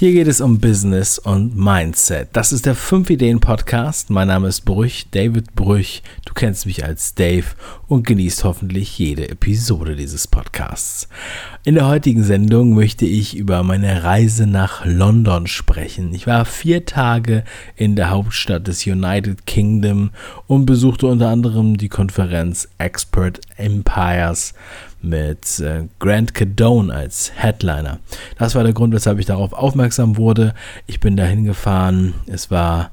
Hier 0.00 0.12
geht 0.12 0.28
es 0.28 0.40
um 0.40 0.60
Business 0.60 1.18
und 1.18 1.54
Mindset. 1.58 2.28
Das 2.32 2.54
ist 2.54 2.64
der 2.64 2.74
5 2.74 3.10
Ideen 3.10 3.38
Podcast. 3.38 4.08
Mein 4.08 4.28
Name 4.28 4.48
ist 4.48 4.62
Brüch, 4.62 5.04
David 5.10 5.54
Brüch. 5.54 6.02
Du 6.24 6.32
kennst 6.32 6.64
mich 6.64 6.86
als 6.86 7.14
Dave 7.14 7.44
und 7.86 8.06
genießt 8.06 8.44
hoffentlich 8.44 8.98
jede 8.98 9.28
Episode 9.28 9.96
dieses 9.96 10.26
Podcasts. 10.26 11.06
In 11.64 11.74
der 11.74 11.86
heutigen 11.86 12.24
Sendung 12.24 12.74
möchte 12.74 13.04
ich 13.04 13.36
über 13.36 13.62
meine 13.62 14.02
Reise 14.02 14.46
nach 14.46 14.86
London 14.86 15.46
sprechen. 15.46 16.14
Ich 16.14 16.26
war 16.26 16.46
vier 16.46 16.86
Tage 16.86 17.44
in 17.76 17.94
der 17.94 18.08
Hauptstadt 18.08 18.68
des 18.68 18.86
United 18.86 19.44
Kingdom 19.44 20.12
und 20.46 20.64
besuchte 20.64 21.08
unter 21.08 21.28
anderem 21.28 21.76
die 21.76 21.90
Konferenz 21.90 22.70
Expert 22.78 23.42
Empires 23.58 24.54
mit 25.02 25.58
äh, 25.60 25.88
Grant 25.98 26.34
Cadone 26.34 26.92
als 26.92 27.32
Headliner. 27.34 28.00
Das 28.38 28.54
war 28.54 28.64
der 28.64 28.72
Grund, 28.72 28.94
weshalb 28.94 29.18
ich 29.18 29.26
darauf 29.26 29.52
aufmerksam 29.52 30.16
wurde. 30.16 30.54
Ich 30.86 31.00
bin 31.00 31.16
dahin 31.16 31.44
gefahren. 31.44 32.14
Es 32.26 32.50
war 32.50 32.90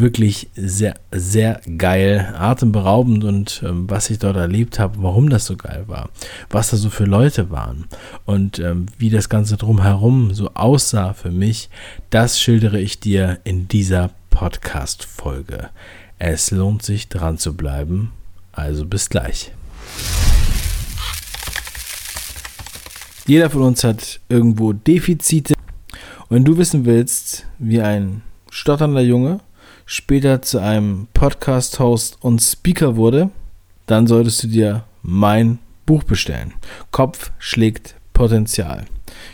wirklich 0.00 0.48
sehr, 0.54 0.94
sehr 1.10 1.60
geil, 1.76 2.34
atemberaubend 2.38 3.24
und 3.24 3.62
ähm, 3.66 3.88
was 3.90 4.10
ich 4.10 4.18
dort 4.18 4.36
erlebt 4.36 4.78
habe, 4.78 5.02
warum 5.02 5.28
das 5.28 5.46
so 5.46 5.56
geil 5.56 5.84
war, 5.86 6.10
was 6.50 6.70
da 6.70 6.76
so 6.76 6.90
für 6.90 7.04
Leute 7.04 7.50
waren 7.50 7.86
und 8.24 8.58
ähm, 8.58 8.86
wie 8.98 9.10
das 9.10 9.28
Ganze 9.28 9.56
drumherum 9.56 10.34
so 10.34 10.50
aussah 10.54 11.14
für 11.14 11.30
mich, 11.30 11.68
das 12.10 12.40
schildere 12.40 12.80
ich 12.80 13.00
dir 13.00 13.38
in 13.44 13.68
dieser 13.68 14.10
Podcast-Folge. 14.30 15.70
Es 16.18 16.50
lohnt 16.50 16.82
sich 16.82 17.08
dran 17.08 17.38
zu 17.38 17.56
bleiben, 17.56 18.12
also 18.52 18.84
bis 18.84 19.08
gleich. 19.08 19.52
Jeder 23.28 23.50
von 23.50 23.60
uns 23.60 23.84
hat 23.84 24.20
irgendwo 24.30 24.72
Defizite. 24.72 25.52
Und 25.52 26.36
wenn 26.36 26.44
du 26.46 26.56
wissen 26.56 26.86
willst, 26.86 27.44
wie 27.58 27.82
ein 27.82 28.22
stotternder 28.50 29.02
Junge 29.02 29.40
später 29.84 30.40
zu 30.40 30.62
einem 30.62 31.08
Podcast-Host 31.12 32.16
und 32.22 32.40
Speaker 32.40 32.96
wurde, 32.96 33.28
dann 33.84 34.06
solltest 34.06 34.44
du 34.44 34.46
dir 34.46 34.84
mein 35.02 35.58
Buch 35.84 36.04
bestellen. 36.04 36.54
Kopf 36.90 37.30
schlägt 37.38 37.96
Potenzial. 38.14 38.86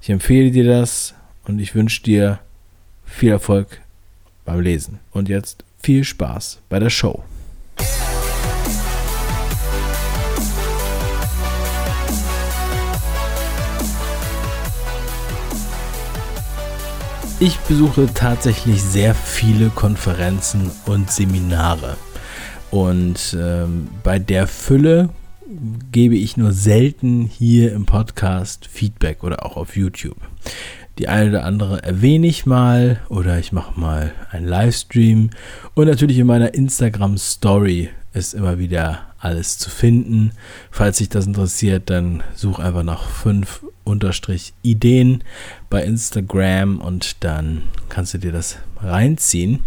Ich 0.00 0.10
empfehle 0.10 0.50
dir 0.50 0.64
das 0.64 1.14
und 1.44 1.60
ich 1.60 1.74
wünsche 1.74 2.02
dir 2.02 2.40
viel 3.04 3.30
Erfolg 3.30 3.80
beim 4.44 4.60
Lesen. 4.60 4.98
Und 5.12 5.28
jetzt 5.28 5.64
viel 5.84 6.02
Spaß 6.02 6.60
bei 6.70 6.78
der 6.78 6.88
Show. 6.88 7.22
Ich 17.38 17.58
besuche 17.68 18.08
tatsächlich 18.14 18.82
sehr 18.82 19.14
viele 19.14 19.68
Konferenzen 19.68 20.70
und 20.86 21.10
Seminare. 21.10 21.98
Und 22.70 23.36
ähm, 23.38 23.88
bei 24.02 24.18
der 24.18 24.46
Fülle 24.46 25.10
gebe 25.92 26.16
ich 26.16 26.38
nur 26.38 26.52
selten 26.54 27.26
hier 27.26 27.74
im 27.74 27.84
Podcast 27.84 28.66
Feedback 28.72 29.22
oder 29.22 29.44
auch 29.44 29.58
auf 29.58 29.76
YouTube. 29.76 30.16
Die 30.98 31.08
eine 31.08 31.30
oder 31.30 31.44
andere 31.44 31.82
erwähne 31.82 32.26
ich 32.26 32.46
mal 32.46 33.00
oder 33.08 33.38
ich 33.38 33.52
mache 33.52 33.78
mal 33.78 34.12
einen 34.30 34.46
Livestream. 34.46 35.30
Und 35.74 35.88
natürlich 35.88 36.18
in 36.18 36.26
meiner 36.26 36.54
Instagram 36.54 37.18
Story 37.18 37.90
ist 38.12 38.34
immer 38.34 38.58
wieder 38.58 39.00
alles 39.18 39.58
zu 39.58 39.70
finden. 39.70 40.32
Falls 40.70 40.98
dich 40.98 41.08
das 41.08 41.26
interessiert, 41.26 41.90
dann 41.90 42.22
such 42.34 42.60
einfach 42.60 42.84
nach 42.84 43.08
5 43.08 43.64
unterstrich 43.82 44.54
Ideen 44.62 45.24
bei 45.68 45.82
Instagram 45.82 46.80
und 46.80 47.24
dann 47.24 47.62
kannst 47.88 48.14
du 48.14 48.18
dir 48.18 48.32
das 48.32 48.58
reinziehen. 48.84 49.64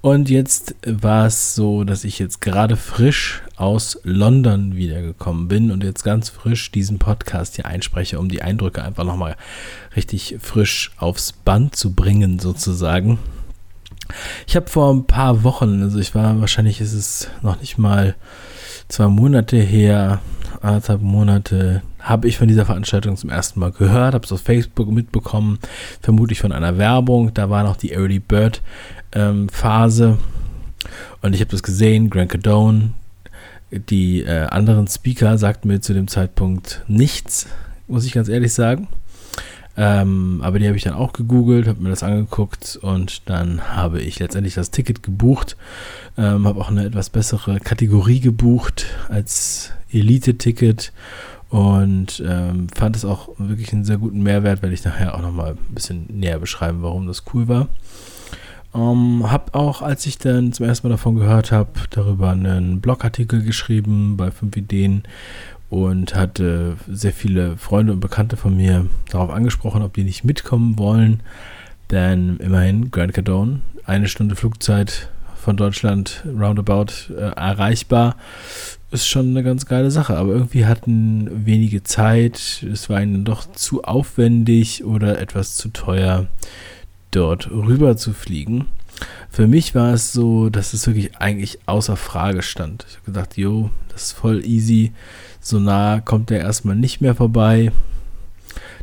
Und 0.00 0.30
jetzt 0.30 0.74
war 0.86 1.26
es 1.26 1.54
so, 1.54 1.84
dass 1.84 2.04
ich 2.04 2.18
jetzt 2.18 2.40
gerade 2.40 2.76
frisch 2.76 3.42
aus 3.56 3.98
London 4.04 4.76
wiedergekommen 4.76 5.48
bin 5.48 5.70
und 5.70 5.82
jetzt 5.82 6.04
ganz 6.04 6.28
frisch 6.28 6.70
diesen 6.70 6.98
Podcast 6.98 7.56
hier 7.56 7.66
einspreche, 7.66 8.18
um 8.18 8.28
die 8.28 8.42
Eindrücke 8.42 8.82
einfach 8.82 9.04
nochmal 9.04 9.36
richtig 9.96 10.36
frisch 10.40 10.92
aufs 10.98 11.32
Band 11.32 11.74
zu 11.74 11.94
bringen, 11.94 12.38
sozusagen. 12.38 13.18
Ich 14.46 14.54
habe 14.54 14.68
vor 14.68 14.94
ein 14.94 15.06
paar 15.06 15.42
Wochen, 15.42 15.82
also 15.82 15.98
ich 15.98 16.14
war 16.14 16.40
wahrscheinlich 16.40 16.80
ist 16.80 16.92
es 16.92 17.28
noch 17.42 17.60
nicht 17.60 17.78
mal 17.78 18.14
zwei 18.88 19.08
Monate 19.08 19.56
her, 19.56 20.20
anderthalb 20.62 21.02
Monate, 21.02 21.82
habe 22.00 22.28
ich 22.28 22.38
von 22.38 22.48
dieser 22.48 22.66
Veranstaltung 22.66 23.16
zum 23.16 23.30
ersten 23.30 23.60
Mal 23.60 23.72
gehört, 23.72 24.14
habe 24.14 24.24
es 24.24 24.32
auf 24.32 24.40
Facebook 24.40 24.90
mitbekommen, 24.90 25.58
vermutlich 26.00 26.40
von 26.40 26.52
einer 26.52 26.78
Werbung. 26.78 27.34
Da 27.34 27.50
war 27.50 27.62
noch 27.62 27.76
die 27.76 27.92
Early 27.92 28.18
Bird 28.18 28.62
ähm, 29.12 29.48
Phase 29.48 30.18
und 31.22 31.34
ich 31.34 31.40
habe 31.40 31.50
das 31.50 31.62
gesehen. 31.62 32.10
Grant 32.10 32.30
Cadone, 32.30 32.90
die 33.70 34.22
äh, 34.22 34.46
anderen 34.46 34.86
Speaker 34.86 35.38
sagten 35.38 35.68
mir 35.68 35.80
zu 35.80 35.94
dem 35.94 36.08
Zeitpunkt 36.08 36.82
nichts, 36.86 37.46
muss 37.88 38.04
ich 38.04 38.12
ganz 38.12 38.28
ehrlich 38.28 38.52
sagen. 38.52 38.88
Ähm, 39.76 40.40
aber 40.42 40.58
die 40.58 40.66
habe 40.66 40.76
ich 40.76 40.84
dann 40.84 40.94
auch 40.94 41.12
gegoogelt, 41.12 41.68
habe 41.68 41.82
mir 41.82 41.90
das 41.90 42.02
angeguckt 42.02 42.78
und 42.80 43.28
dann 43.28 43.60
habe 43.76 44.00
ich 44.00 44.18
letztendlich 44.18 44.54
das 44.54 44.70
Ticket 44.70 45.02
gebucht. 45.02 45.56
Ähm, 46.16 46.46
habe 46.46 46.60
auch 46.60 46.70
eine 46.70 46.86
etwas 46.86 47.10
bessere 47.10 47.60
Kategorie 47.60 48.20
gebucht 48.20 48.86
als 49.08 49.72
Elite-Ticket 49.92 50.92
und 51.50 52.22
ähm, 52.26 52.68
fand 52.74 52.96
es 52.96 53.04
auch 53.04 53.28
wirklich 53.38 53.72
einen 53.72 53.84
sehr 53.84 53.98
guten 53.98 54.22
Mehrwert, 54.22 54.62
werde 54.62 54.74
ich 54.74 54.84
nachher 54.84 55.14
auch 55.14 55.22
nochmal 55.22 55.52
ein 55.52 55.74
bisschen 55.74 56.06
näher 56.08 56.38
beschreiben, 56.38 56.82
warum 56.82 57.06
das 57.06 57.24
cool 57.32 57.46
war. 57.46 57.68
Ähm, 58.74 59.30
habe 59.30 59.54
auch, 59.54 59.80
als 59.80 60.06
ich 60.06 60.18
dann 60.18 60.52
zum 60.52 60.66
ersten 60.66 60.86
Mal 60.88 60.94
davon 60.94 61.14
gehört 61.16 61.52
habe, 61.52 61.70
darüber 61.90 62.30
einen 62.30 62.80
Blogartikel 62.80 63.42
geschrieben 63.42 64.16
bei 64.16 64.30
5 64.30 64.56
Ideen 64.56 65.04
und 65.68 66.14
hatte 66.14 66.76
sehr 66.88 67.12
viele 67.12 67.56
Freunde 67.56 67.92
und 67.92 68.00
Bekannte 68.00 68.36
von 68.36 68.56
mir 68.56 68.86
darauf 69.10 69.30
angesprochen, 69.30 69.82
ob 69.82 69.94
die 69.94 70.04
nicht 70.04 70.24
mitkommen 70.24 70.78
wollen. 70.78 71.20
Denn 71.90 72.36
immerhin 72.38 72.90
Grand 72.90 73.14
Cardone, 73.14 73.60
eine 73.84 74.08
Stunde 74.08 74.36
Flugzeit 74.36 75.08
von 75.36 75.56
Deutschland 75.56 76.24
roundabout 76.26 77.12
äh, 77.16 77.30
erreichbar, 77.36 78.16
ist 78.90 79.08
schon 79.08 79.30
eine 79.30 79.42
ganz 79.42 79.66
geile 79.66 79.90
Sache. 79.90 80.16
Aber 80.16 80.32
irgendwie 80.32 80.66
hatten 80.66 81.46
wenige 81.46 81.82
Zeit, 81.82 82.64
es 82.72 82.88
war 82.88 83.02
ihnen 83.02 83.24
doch 83.24 83.50
zu 83.52 83.84
aufwendig 83.84 84.84
oder 84.84 85.20
etwas 85.20 85.56
zu 85.56 85.68
teuer, 85.68 86.26
dort 87.10 87.50
rüber 87.50 87.96
zu 87.96 88.12
fliegen. 88.12 88.66
Für 89.30 89.46
mich 89.46 89.74
war 89.74 89.92
es 89.92 90.12
so, 90.12 90.48
dass 90.48 90.72
es 90.72 90.86
wirklich 90.86 91.16
eigentlich 91.16 91.58
außer 91.66 91.96
Frage 91.96 92.42
stand. 92.42 92.86
Ich 92.88 92.96
habe 92.96 93.06
gedacht, 93.06 93.36
jo, 93.36 93.70
das 93.88 94.04
ist 94.04 94.12
voll 94.12 94.44
easy 94.44 94.92
so 95.46 95.60
nah 95.60 96.00
kommt 96.00 96.32
er 96.32 96.40
erstmal 96.40 96.74
nicht 96.74 97.00
mehr 97.00 97.14
vorbei. 97.14 97.70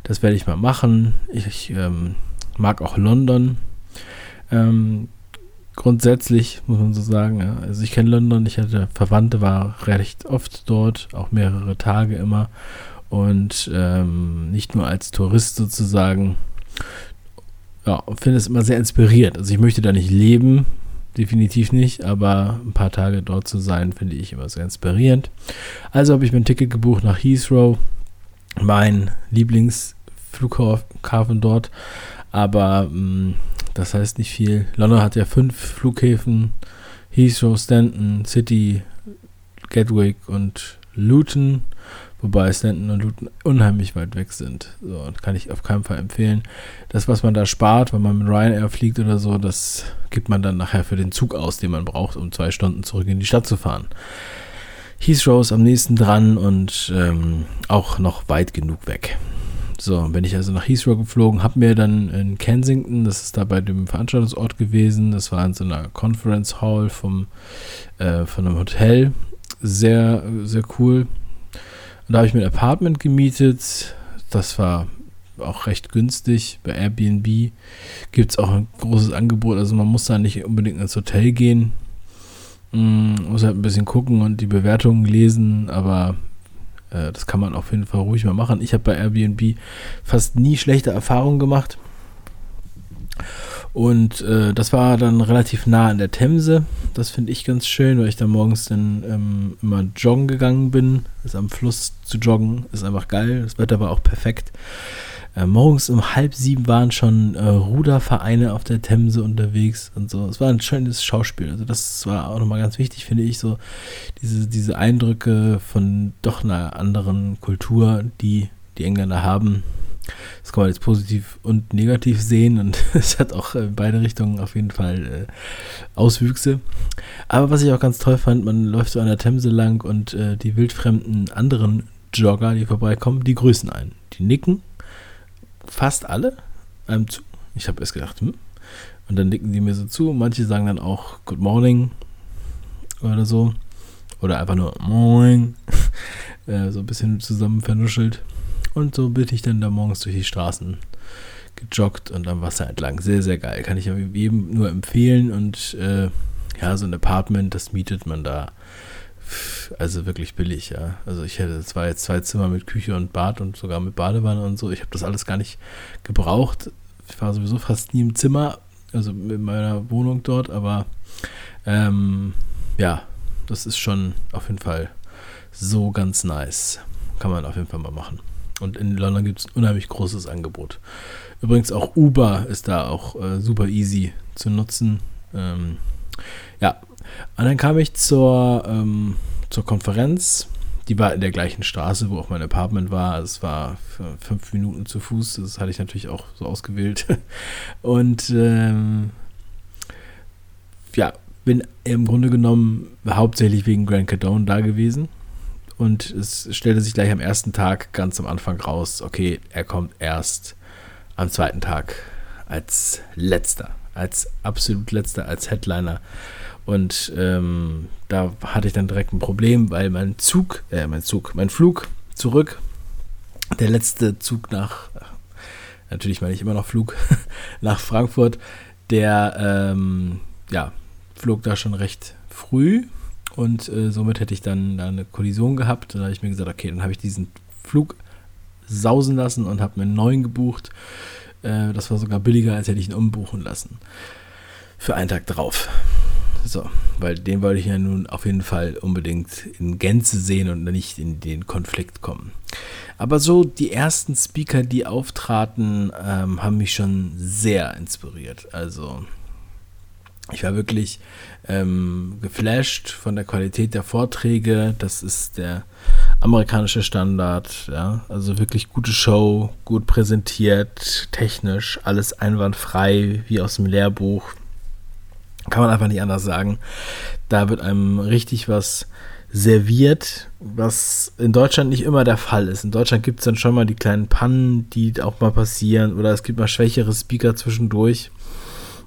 Das 0.02 0.22
werde 0.22 0.34
ich 0.34 0.46
mal 0.46 0.56
machen. 0.56 1.12
Ich, 1.30 1.68
ähm, 1.68 2.14
mag 2.56 2.80
auch 2.80 2.96
London. 2.96 3.58
Ähm, 4.50 5.08
grundsätzlich 5.76 6.62
muss 6.66 6.78
man 6.78 6.94
so 6.94 7.02
sagen. 7.02 7.40
Ja. 7.40 7.58
Also 7.60 7.82
ich 7.82 7.90
kenne 7.90 8.08
London, 8.08 8.46
ich 8.46 8.56
hatte 8.56 8.88
Verwandte, 8.94 9.42
war 9.42 9.76
recht 9.86 10.24
oft 10.24 10.70
dort, 10.70 11.08
auch 11.12 11.32
mehrere 11.32 11.76
Tage 11.76 12.16
immer. 12.16 12.48
Und 13.10 13.70
ähm, 13.70 14.50
nicht 14.50 14.74
nur 14.74 14.86
als 14.86 15.10
Tourist 15.10 15.56
sozusagen. 15.56 16.36
Ja, 17.84 18.02
finde 18.16 18.38
es 18.38 18.46
immer 18.46 18.62
sehr 18.62 18.78
inspiriert. 18.78 19.36
Also 19.36 19.52
ich 19.52 19.60
möchte 19.60 19.82
da 19.82 19.92
nicht 19.92 20.10
leben, 20.10 20.64
definitiv 21.16 21.72
nicht, 21.72 22.04
aber 22.04 22.60
ein 22.64 22.72
paar 22.72 22.90
Tage 22.90 23.22
dort 23.22 23.48
zu 23.48 23.58
sein, 23.58 23.92
finde 23.92 24.16
ich 24.16 24.32
immer 24.32 24.48
sehr 24.48 24.64
inspirierend. 24.64 25.30
Also 25.92 26.12
habe 26.12 26.24
ich 26.24 26.32
mir 26.32 26.38
ein 26.38 26.44
Ticket 26.44 26.70
gebucht 26.70 27.04
nach 27.04 27.22
Heathrow, 27.22 27.78
mein 28.60 29.12
Lieblingsflughafen 29.30 31.40
dort, 31.40 31.70
aber 32.32 32.88
mh, 32.90 32.98
mm, 32.98 33.34
das 33.74 33.94
heißt 33.94 34.18
nicht 34.18 34.30
viel. 34.30 34.66
London 34.76 35.02
hat 35.02 35.16
ja 35.16 35.24
fünf 35.24 35.56
Flughäfen, 35.56 36.52
Heathrow, 37.10 37.58
Stanton, 37.58 38.24
City, 38.24 38.82
Gatwick 39.70 40.16
und 40.28 40.78
Luton, 40.94 41.62
wobei 42.24 42.50
Stanton 42.52 42.90
und 42.90 43.02
Luton 43.02 43.30
unheimlich 43.44 43.94
weit 43.94 44.16
weg 44.16 44.32
sind. 44.32 44.70
So, 44.80 45.06
kann 45.22 45.36
ich 45.36 45.50
auf 45.50 45.62
keinen 45.62 45.84
Fall 45.84 45.98
empfehlen. 45.98 46.42
Das, 46.88 47.06
was 47.06 47.22
man 47.22 47.34
da 47.34 47.44
spart, 47.44 47.92
wenn 47.92 48.00
man 48.00 48.18
mit 48.18 48.28
Ryanair 48.28 48.70
fliegt 48.70 48.98
oder 48.98 49.18
so, 49.18 49.36
das 49.36 49.84
gibt 50.08 50.30
man 50.30 50.40
dann 50.42 50.56
nachher 50.56 50.84
für 50.84 50.96
den 50.96 51.12
Zug 51.12 51.34
aus, 51.34 51.58
den 51.58 51.70
man 51.70 51.84
braucht, 51.84 52.16
um 52.16 52.32
zwei 52.32 52.50
Stunden 52.50 52.82
zurück 52.82 53.06
in 53.06 53.20
die 53.20 53.26
Stadt 53.26 53.46
zu 53.46 53.58
fahren. 53.58 53.88
Heathrow 54.98 55.42
ist 55.42 55.52
am 55.52 55.62
nächsten 55.62 55.96
dran 55.96 56.38
und 56.38 56.90
ähm, 56.96 57.44
auch 57.68 57.98
noch 57.98 58.26
weit 58.28 58.54
genug 58.54 58.86
weg. 58.86 59.18
So, 59.78 60.00
bin 60.08 60.24
ich 60.24 60.34
also 60.34 60.50
nach 60.50 60.66
Heathrow 60.66 60.96
geflogen, 60.96 61.42
habe 61.42 61.58
mir 61.58 61.74
dann 61.74 62.08
in 62.08 62.38
Kensington, 62.38 63.04
das 63.04 63.22
ist 63.22 63.36
da 63.36 63.44
bei 63.44 63.60
dem 63.60 63.86
Veranstaltungsort 63.86 64.56
gewesen, 64.56 65.10
das 65.10 65.30
war 65.30 65.44
in 65.44 65.52
so 65.52 65.64
einer 65.64 65.88
Conference 65.92 66.62
Hall 66.62 66.88
vom, 66.88 67.26
äh, 67.98 68.24
von 68.24 68.46
einem 68.46 68.56
Hotel, 68.56 69.12
sehr, 69.60 70.22
sehr 70.44 70.62
cool. 70.78 71.06
Und 72.06 72.12
da 72.12 72.18
habe 72.18 72.26
ich 72.26 72.34
mir 72.34 72.42
ein 72.42 72.52
Apartment 72.52 73.00
gemietet, 73.00 73.94
das 74.30 74.58
war 74.58 74.86
auch 75.38 75.66
recht 75.66 75.90
günstig. 75.90 76.60
Bei 76.62 76.72
Airbnb 76.72 77.52
gibt 78.12 78.30
es 78.30 78.38
auch 78.38 78.50
ein 78.50 78.68
großes 78.80 79.12
Angebot, 79.12 79.58
also 79.58 79.74
man 79.74 79.86
muss 79.86 80.04
da 80.04 80.18
nicht 80.18 80.44
unbedingt 80.44 80.80
ins 80.80 80.96
Hotel 80.96 81.32
gehen, 81.32 81.72
man 82.72 83.30
muss 83.30 83.44
halt 83.44 83.56
ein 83.56 83.62
bisschen 83.62 83.84
gucken 83.84 84.22
und 84.22 84.40
die 84.40 84.46
Bewertungen 84.46 85.04
lesen, 85.04 85.70
aber 85.70 86.16
äh, 86.90 87.12
das 87.12 87.26
kann 87.26 87.40
man 87.40 87.54
auf 87.54 87.70
jeden 87.70 87.86
Fall 87.86 88.00
ruhig 88.00 88.24
mal 88.24 88.34
machen. 88.34 88.60
Ich 88.60 88.72
habe 88.72 88.82
bei 88.82 88.96
Airbnb 88.96 89.56
fast 90.02 90.36
nie 90.38 90.56
schlechte 90.56 90.90
Erfahrungen 90.90 91.38
gemacht. 91.38 91.78
Und 93.74 94.20
äh, 94.20 94.54
das 94.54 94.72
war 94.72 94.96
dann 94.96 95.20
relativ 95.20 95.66
nah 95.66 95.88
an 95.88 95.98
der 95.98 96.12
Themse. 96.12 96.64
Das 96.94 97.10
finde 97.10 97.32
ich 97.32 97.42
ganz 97.42 97.66
schön, 97.66 97.98
weil 97.98 98.06
ich 98.06 98.14
da 98.14 98.28
morgens 98.28 98.66
dann 98.66 99.02
ähm, 99.04 99.56
immer 99.62 99.84
joggen 99.96 100.28
gegangen 100.28 100.70
bin. 100.70 101.06
Das 101.24 101.34
am 101.34 101.50
Fluss 101.50 101.92
zu 102.04 102.18
joggen 102.18 102.66
ist 102.70 102.84
einfach 102.84 103.08
geil. 103.08 103.42
Das 103.42 103.58
Wetter 103.58 103.80
war 103.80 103.90
auch 103.90 104.00
perfekt. 104.00 104.52
Äh, 105.34 105.46
morgens 105.46 105.90
um 105.90 106.14
halb 106.14 106.36
sieben 106.36 106.68
waren 106.68 106.92
schon 106.92 107.34
äh, 107.34 107.48
Rudervereine 107.48 108.52
auf 108.52 108.62
der 108.62 108.80
Themse 108.80 109.24
unterwegs 109.24 109.90
und 109.96 110.08
so. 110.08 110.28
Es 110.28 110.40
war 110.40 110.50
ein 110.50 110.60
schönes 110.60 111.02
Schauspiel. 111.02 111.50
Also 111.50 111.64
das 111.64 112.06
war 112.06 112.30
auch 112.30 112.38
nochmal 112.38 112.60
ganz 112.60 112.78
wichtig, 112.78 113.04
finde 113.04 113.24
ich, 113.24 113.40
so 113.40 113.58
diese, 114.22 114.46
diese 114.46 114.78
Eindrücke 114.78 115.58
von 115.58 116.12
doch 116.22 116.44
einer 116.44 116.76
anderen 116.76 117.40
Kultur, 117.40 118.04
die 118.20 118.50
die 118.78 118.84
Engländer 118.84 119.24
haben. 119.24 119.64
Das 120.42 120.52
kann 120.52 120.62
man 120.62 120.68
jetzt 120.68 120.80
positiv 120.80 121.38
und 121.42 121.72
negativ 121.72 122.20
sehen 122.20 122.58
und 122.58 122.82
es 122.94 123.18
hat 123.18 123.32
auch 123.32 123.54
in 123.54 123.74
beide 123.74 124.00
Richtungen 124.00 124.38
auf 124.40 124.54
jeden 124.54 124.70
Fall 124.70 125.26
äh, 125.28 125.32
Auswüchse. 125.94 126.60
Aber 127.28 127.50
was 127.50 127.62
ich 127.62 127.72
auch 127.72 127.80
ganz 127.80 127.98
toll 127.98 128.18
fand, 128.18 128.44
man 128.44 128.64
läuft 128.64 128.92
so 128.92 129.00
an 129.00 129.06
der 129.06 129.18
Themse 129.18 129.50
lang 129.50 129.82
und 129.82 130.14
äh, 130.14 130.36
die 130.36 130.56
wildfremden 130.56 131.30
anderen 131.32 131.84
Jogger, 132.12 132.54
die 132.54 132.66
vorbeikommen, 132.66 133.24
die 133.24 133.34
grüßen 133.34 133.70
ein. 133.70 133.92
Die 134.14 134.22
nicken 134.22 134.62
fast 135.66 136.08
alle 136.08 136.36
einem 136.86 137.08
zu. 137.08 137.22
Ich 137.54 137.68
habe 137.68 137.80
erst 137.80 137.94
gedacht, 137.94 138.20
hm. 138.20 138.34
Und 139.08 139.16
dann 139.16 139.28
nicken 139.28 139.52
die 139.52 139.60
mir 139.60 139.74
so 139.74 139.84
zu. 139.84 140.12
Manche 140.12 140.46
sagen 140.46 140.66
dann 140.66 140.78
auch 140.78 141.18
Good 141.26 141.38
Morning 141.38 141.90
oder 143.02 143.26
so. 143.26 143.54
Oder 144.20 144.40
einfach 144.40 144.54
nur 144.54 144.74
Moin. 144.80 145.56
äh, 146.46 146.70
so 146.70 146.80
ein 146.80 146.86
bisschen 146.86 147.20
zusammen 147.20 147.60
vernuschelt. 147.60 148.22
Und 148.74 148.94
so 148.94 149.08
bin 149.10 149.26
ich 149.30 149.42
dann 149.42 149.60
da 149.60 149.70
morgens 149.70 150.00
durch 150.00 150.14
die 150.14 150.24
Straßen 150.24 150.76
gejoggt 151.56 152.10
und 152.10 152.26
am 152.26 152.42
Wasser 152.42 152.68
entlang. 152.68 153.00
Sehr, 153.00 153.22
sehr 153.22 153.38
geil. 153.38 153.62
Kann 153.62 153.76
ich 153.76 153.86
jedem 153.86 154.52
nur 154.52 154.68
empfehlen. 154.68 155.30
Und 155.32 155.74
äh, 155.74 156.10
ja, 156.60 156.76
so 156.76 156.84
ein 156.84 156.94
Apartment, 156.94 157.54
das 157.54 157.72
mietet 157.72 158.06
man 158.06 158.24
da 158.24 158.52
also 159.78 160.06
wirklich 160.06 160.34
billig, 160.34 160.70
ja. 160.70 160.96
Also 161.06 161.22
ich 161.22 161.38
hätte 161.38 161.60
zwar 161.64 161.94
zwei 161.96 162.20
Zimmer 162.20 162.48
mit 162.48 162.66
Küche 162.66 162.94
und 162.94 163.12
Bad 163.12 163.40
und 163.40 163.56
sogar 163.56 163.80
mit 163.80 163.96
Badewanne 163.96 164.44
und 164.44 164.58
so. 164.58 164.70
Ich 164.70 164.80
habe 164.80 164.90
das 164.90 165.02
alles 165.02 165.26
gar 165.26 165.36
nicht 165.36 165.58
gebraucht. 166.02 166.70
Ich 167.08 167.20
war 167.20 167.32
sowieso 167.34 167.58
fast 167.58 167.94
nie 167.94 168.02
im 168.02 168.14
Zimmer, 168.14 168.58
also 168.92 169.10
in 169.10 169.42
meiner 169.42 169.90
Wohnung 169.90 170.22
dort, 170.22 170.50
aber 170.50 170.86
ähm, 171.66 172.34
ja, 172.78 173.02
das 173.46 173.66
ist 173.66 173.78
schon 173.78 174.14
auf 174.32 174.48
jeden 174.48 174.58
Fall 174.58 174.90
so 175.52 175.90
ganz 175.90 176.24
nice. 176.24 176.80
Kann 177.18 177.30
man 177.30 177.44
auf 177.44 177.56
jeden 177.56 177.68
Fall 177.68 177.80
mal 177.80 177.92
machen. 177.92 178.20
Und 178.60 178.76
in 178.76 178.96
London 178.96 179.24
gibt 179.24 179.40
es 179.40 179.46
ein 179.46 179.52
unheimlich 179.54 179.88
großes 179.88 180.26
Angebot. 180.26 180.78
Übrigens 181.42 181.72
auch 181.72 181.96
Uber 181.96 182.46
ist 182.48 182.68
da 182.68 182.88
auch 182.88 183.20
äh, 183.20 183.40
super 183.40 183.66
easy 183.66 184.12
zu 184.34 184.50
nutzen. 184.50 185.00
Ähm, 185.34 185.78
ja, 186.60 186.76
und 187.36 187.44
dann 187.44 187.56
kam 187.56 187.78
ich 187.78 187.94
zur, 187.94 188.64
ähm, 188.66 189.16
zur 189.50 189.64
Konferenz. 189.64 190.48
Die 190.88 190.98
war 190.98 191.14
in 191.14 191.20
der 191.20 191.30
gleichen 191.30 191.62
Straße, 191.62 192.10
wo 192.10 192.18
auch 192.18 192.28
mein 192.28 192.42
Apartment 192.42 192.90
war. 192.90 193.18
Es 193.18 193.42
war 193.42 193.78
fünf 194.20 194.52
Minuten 194.52 194.86
zu 194.86 195.00
Fuß. 195.00 195.36
Das 195.36 195.58
hatte 195.58 195.70
ich 195.70 195.78
natürlich 195.78 196.08
auch 196.08 196.24
so 196.34 196.44
ausgewählt. 196.44 197.06
Und 197.82 198.30
ähm, 198.30 199.10
ja, 200.94 201.12
bin 201.44 201.62
im 201.84 202.06
Grunde 202.06 202.30
genommen 202.30 202.88
hauptsächlich 203.08 203.66
wegen 203.66 203.86
Grand 203.86 204.08
Cardone 204.08 204.44
da 204.44 204.60
gewesen. 204.60 205.08
Und 205.76 206.10
es 206.10 206.48
stellte 206.52 206.80
sich 206.80 206.94
gleich 206.94 207.10
am 207.10 207.20
ersten 207.20 207.52
Tag 207.52 207.92
ganz 207.92 208.20
am 208.20 208.26
Anfang 208.26 208.60
raus, 208.60 209.02
okay, 209.02 209.40
er 209.50 209.64
kommt 209.64 209.92
erst 209.98 210.54
am 211.16 211.30
zweiten 211.30 211.60
Tag 211.60 211.96
als 212.46 213.00
letzter, 213.16 213.70
als 213.94 214.28
absolut 214.42 214.92
letzter, 214.92 215.26
als 215.26 215.50
Headliner. 215.50 216.00
Und 216.64 217.12
ähm, 217.16 217.88
da 218.08 218.32
hatte 218.42 218.68
ich 218.68 218.72
dann 218.72 218.88
direkt 218.88 219.12
ein 219.12 219.18
Problem, 219.18 219.70
weil 219.70 219.90
mein 219.90 220.18
Zug, 220.18 220.62
äh, 220.70 220.86
mein 220.86 221.02
Zug, 221.02 221.34
mein 221.34 221.50
Flug 221.50 221.88
zurück, 222.14 222.58
der 223.58 223.68
letzte 223.68 224.18
Zug 224.18 224.50
nach, 224.50 224.88
natürlich 225.90 226.22
meine 226.22 226.32
ich 226.32 226.40
immer 226.40 226.54
noch 226.54 226.66
Flug, 226.66 226.96
nach 227.60 227.80
Frankfurt, 227.80 228.38
der, 228.90 229.36
ähm, 229.72 230.20
ja, 230.50 230.72
flog 231.16 231.42
da 231.42 231.56
schon 231.56 231.74
recht 231.74 232.14
früh 232.28 232.84
und 233.36 233.68
äh, 233.68 233.90
somit 233.90 234.20
hätte 234.20 234.34
ich 234.34 234.42
dann 234.42 234.78
eine 234.80 235.04
Kollision 235.04 235.56
gehabt. 235.56 235.94
Und 235.94 236.00
da 236.00 236.04
habe 236.04 236.12
ich 236.12 236.22
mir 236.22 236.30
gesagt, 236.30 236.48
okay, 236.48 236.68
dann 236.68 236.82
habe 236.82 236.92
ich 236.92 236.98
diesen 236.98 237.28
Flug 237.62 237.96
sausen 238.66 239.16
lassen 239.16 239.44
und 239.44 239.60
habe 239.60 239.74
mir 239.76 239.82
einen 239.82 239.94
neuen 239.94 240.22
gebucht. 240.22 240.70
Äh, 241.42 241.72
das 241.72 241.90
war 241.90 241.98
sogar 241.98 242.20
billiger, 242.20 242.54
als 242.54 242.68
hätte 242.68 242.80
ich 242.80 242.88
ihn 242.88 242.94
umbuchen 242.94 243.42
lassen. 243.42 243.78
Für 244.78 244.94
einen 244.94 245.08
Tag 245.08 245.26
drauf. 245.26 245.68
So, 246.46 246.68
weil 246.98 247.14
den 247.14 247.40
wollte 247.40 247.60
ich 247.60 247.66
ja 247.66 247.78
nun 247.78 248.06
auf 248.06 248.26
jeden 248.26 248.42
Fall 248.42 248.76
unbedingt 248.76 249.46
in 249.58 249.78
Gänze 249.78 250.20
sehen 250.20 250.50
und 250.50 250.62
nicht 250.62 250.98
in 250.98 251.18
den 251.20 251.46
Konflikt 251.46 252.02
kommen. 252.02 252.32
Aber 252.98 253.18
so 253.18 253.44
die 253.44 253.72
ersten 253.72 254.14
Speaker, 254.14 254.62
die 254.62 254.86
auftraten, 254.86 255.90
ähm, 256.06 256.42
haben 256.42 256.58
mich 256.58 256.74
schon 256.74 257.12
sehr 257.16 257.76
inspiriert. 257.76 258.52
Also 258.52 259.04
ich 260.32 260.44
war 260.44 260.54
wirklich 260.54 261.00
ähm, 261.48 262.18
geflasht 262.22 262.90
von 262.90 263.16
der 263.16 263.24
Qualität 263.24 263.74
der 263.74 263.82
Vorträge. 263.82 264.74
Das 264.78 265.02
ist 265.02 265.38
der 265.38 265.64
amerikanische 266.20 266.82
Standard. 266.82 267.68
Ja? 267.70 268.04
Also 268.08 268.38
wirklich 268.38 268.70
gute 268.70 268.92
Show, 268.92 269.52
gut 269.64 269.86
präsentiert, 269.86 271.08
technisch, 271.12 271.78
alles 271.84 272.12
einwandfrei, 272.12 273.22
wie 273.28 273.40
aus 273.40 273.56
dem 273.56 273.66
Lehrbuch. 273.66 274.24
Kann 275.50 275.62
man 275.62 275.70
einfach 275.70 275.88
nicht 275.88 276.00
anders 276.00 276.22
sagen. 276.22 276.58
Da 277.28 277.48
wird 277.48 277.60
einem 277.60 277.98
richtig 277.98 278.48
was 278.48 278.86
serviert, 279.34 280.28
was 280.38 281.12
in 281.18 281.32
Deutschland 281.32 281.68
nicht 281.68 281.82
immer 281.82 282.04
der 282.04 282.16
Fall 282.16 282.46
ist. 282.46 282.62
In 282.62 282.70
Deutschland 282.70 283.02
gibt 283.02 283.18
es 283.18 283.24
dann 283.24 283.36
schon 283.36 283.52
mal 283.52 283.66
die 283.66 283.74
kleinen 283.74 284.06
Pannen, 284.06 284.70
die 284.70 285.02
auch 285.02 285.20
mal 285.20 285.32
passieren, 285.32 285.98
oder 285.98 286.12
es 286.12 286.22
gibt 286.22 286.38
mal 286.38 286.46
schwächere 286.46 286.94
Speaker 286.94 287.34
zwischendurch. 287.34 288.12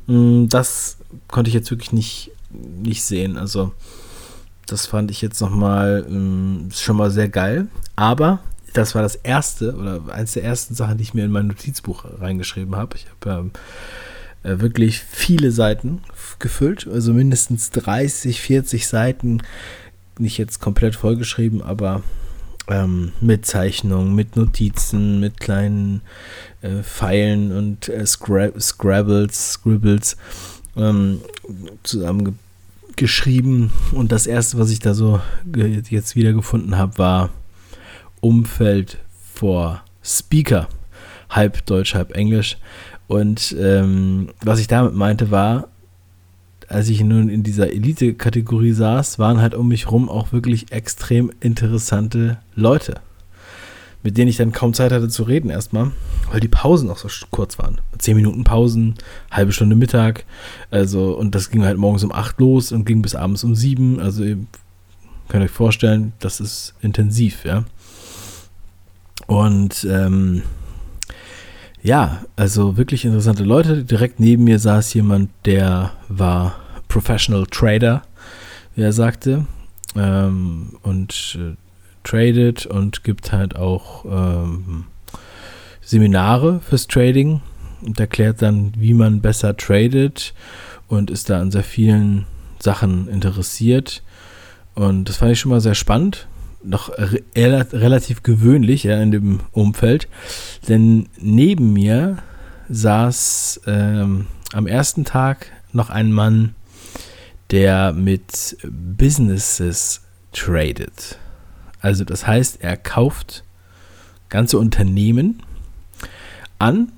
Mm, 0.07 0.47
das 0.47 0.97
konnte 1.27 1.49
ich 1.49 1.53
jetzt 1.53 1.69
wirklich 1.69 1.91
nicht, 1.91 2.31
nicht 2.49 3.03
sehen. 3.03 3.37
Also, 3.37 3.73
das 4.65 4.85
fand 4.85 5.11
ich 5.11 5.21
jetzt 5.21 5.41
nochmal 5.41 6.03
mm, 6.03 6.71
schon 6.71 6.97
mal 6.97 7.11
sehr 7.11 7.29
geil. 7.29 7.67
Aber 7.95 8.39
das 8.73 8.95
war 8.95 9.01
das 9.01 9.15
erste 9.15 9.75
oder 9.75 10.01
eins 10.13 10.33
der 10.33 10.43
ersten 10.43 10.75
Sachen, 10.75 10.97
die 10.97 11.03
ich 11.03 11.13
mir 11.13 11.25
in 11.25 11.31
mein 11.31 11.47
Notizbuch 11.47 12.05
reingeschrieben 12.19 12.75
habe. 12.75 12.95
Ich 12.95 13.07
habe 13.09 13.39
ähm, 13.39 13.51
äh, 14.43 14.59
wirklich 14.59 14.99
viele 14.99 15.51
Seiten 15.51 16.01
gefüllt, 16.39 16.87
also 16.87 17.13
mindestens 17.13 17.71
30, 17.71 18.39
40 18.39 18.87
Seiten, 18.87 19.41
nicht 20.19 20.37
jetzt 20.37 20.59
komplett 20.59 20.95
vollgeschrieben, 20.95 21.61
aber 21.61 22.03
ähm, 22.67 23.13
mit 23.21 23.45
Zeichnungen, 23.45 24.13
mit 24.13 24.35
Notizen, 24.35 25.19
mit 25.19 25.39
kleinen 25.39 26.01
äh, 26.61 26.83
Pfeilen 26.83 27.51
und 27.51 27.89
äh, 27.89 28.05
Scrab 28.05 28.61
Scrabbles, 28.61 29.53
Scribbles 29.53 30.17
ähm, 30.77 31.21
zusammengeschrieben. 31.83 33.71
Und 33.91 34.11
das 34.11 34.27
erste, 34.27 34.57
was 34.57 34.69
ich 34.69 34.79
da 34.79 34.93
so 34.93 35.19
jetzt 35.89 36.15
wiedergefunden 36.15 36.77
habe, 36.77 36.97
war 36.97 37.29
Umfeld 38.21 38.99
vor 39.33 39.83
Speaker. 40.03 40.67
Halb 41.29 41.65
Deutsch, 41.65 41.93
halb 41.93 42.15
Englisch. 42.15 42.57
Und 43.07 43.55
ähm, 43.59 44.29
was 44.41 44.59
ich 44.59 44.67
damit 44.67 44.93
meinte 44.95 45.31
war, 45.31 45.67
als 46.67 46.89
ich 46.89 47.01
nun 47.01 47.29
in 47.29 47.43
dieser 47.43 47.71
Elite-Kategorie 47.71 48.73
saß, 48.73 49.19
waren 49.19 49.39
halt 49.39 49.55
um 49.55 49.69
mich 49.69 49.89
rum 49.89 50.09
auch 50.09 50.33
wirklich 50.33 50.71
extrem 50.71 51.31
interessante 51.39 52.39
Leute, 52.55 52.99
mit 54.03 54.17
denen 54.17 54.29
ich 54.29 54.37
dann 54.37 54.51
kaum 54.51 54.73
Zeit 54.73 54.91
hatte 54.91 55.09
zu 55.09 55.23
reden 55.23 55.49
erstmal, 55.49 55.91
weil 56.31 56.39
die 56.39 56.47
Pausen 56.47 56.89
auch 56.89 56.97
so 56.97 57.07
kurz 57.31 57.59
waren. 57.59 57.81
Zehn 57.97 58.15
Minuten 58.15 58.43
Pausen, 58.43 58.95
halbe 59.31 59.51
Stunde 59.51 59.75
Mittag, 59.75 60.25
also 60.71 61.17
und 61.17 61.35
das 61.35 61.49
ging 61.49 61.63
halt 61.63 61.77
morgens 61.77 62.03
um 62.03 62.11
acht 62.11 62.39
los 62.39 62.71
und 62.71 62.85
ging 62.85 63.01
bis 63.01 63.15
abends 63.15 63.43
um 63.43 63.55
sieben, 63.55 63.99
also 63.99 64.23
ihr 64.23 64.37
könnt 65.27 65.43
euch 65.43 65.51
vorstellen, 65.51 66.13
das 66.19 66.39
ist 66.39 66.73
intensiv, 66.81 67.43
ja. 67.43 67.65
Und 69.25 69.85
ähm, 69.89 70.43
ja, 71.81 72.23
also 72.35 72.77
wirklich 72.77 73.05
interessante 73.05 73.43
Leute. 73.43 73.83
Direkt 73.83 74.19
neben 74.19 74.45
mir 74.45 74.59
saß 74.59 74.93
jemand, 74.93 75.29
der 75.45 75.91
war 76.07 76.55
Professional 76.87 77.45
Trader, 77.45 78.03
wie 78.75 78.81
er 78.81 78.93
sagte, 78.93 79.45
ähm, 79.95 80.77
und 80.81 81.37
äh, 81.39 81.55
tradet 82.07 82.65
und 82.65 83.03
gibt 83.03 83.31
halt 83.31 83.55
auch 83.55 84.05
ähm, 84.05 84.85
Seminare 85.81 86.61
fürs 86.61 86.87
Trading 86.87 87.41
und 87.81 87.99
erklärt 87.99 88.41
dann, 88.41 88.73
wie 88.77 88.93
man 88.93 89.21
besser 89.21 89.55
tradet 89.55 90.33
und 90.87 91.11
ist 91.11 91.29
da 91.29 91.39
an 91.39 91.51
sehr 91.51 91.63
vielen 91.63 92.25
Sachen 92.59 93.07
interessiert. 93.07 94.03
Und 94.73 95.09
das 95.09 95.17
fand 95.17 95.31
ich 95.31 95.39
schon 95.39 95.51
mal 95.51 95.61
sehr 95.61 95.75
spannend 95.75 96.27
noch 96.63 96.89
re 96.97 97.21
relativ 97.33 98.23
gewöhnlich 98.23 98.83
ja, 98.83 99.01
in 99.01 99.11
dem 99.11 99.39
Umfeld, 99.51 100.07
denn 100.67 101.07
neben 101.19 101.73
mir 101.73 102.17
saß 102.69 103.61
ähm, 103.67 104.27
am 104.53 104.67
ersten 104.67 105.05
Tag 105.05 105.51
noch 105.71 105.89
ein 105.89 106.11
Mann, 106.11 106.55
der 107.51 107.93
mit 107.93 108.57
Businesses 108.69 110.01
tradet. 110.33 111.17
Also 111.87 112.03
das 112.03 112.27
heißt, 112.27 112.61
er 112.61 112.75
kauft 112.75 113.45
ganze 114.27 114.57
Unternehmen 114.57 115.41
an, 116.59 116.91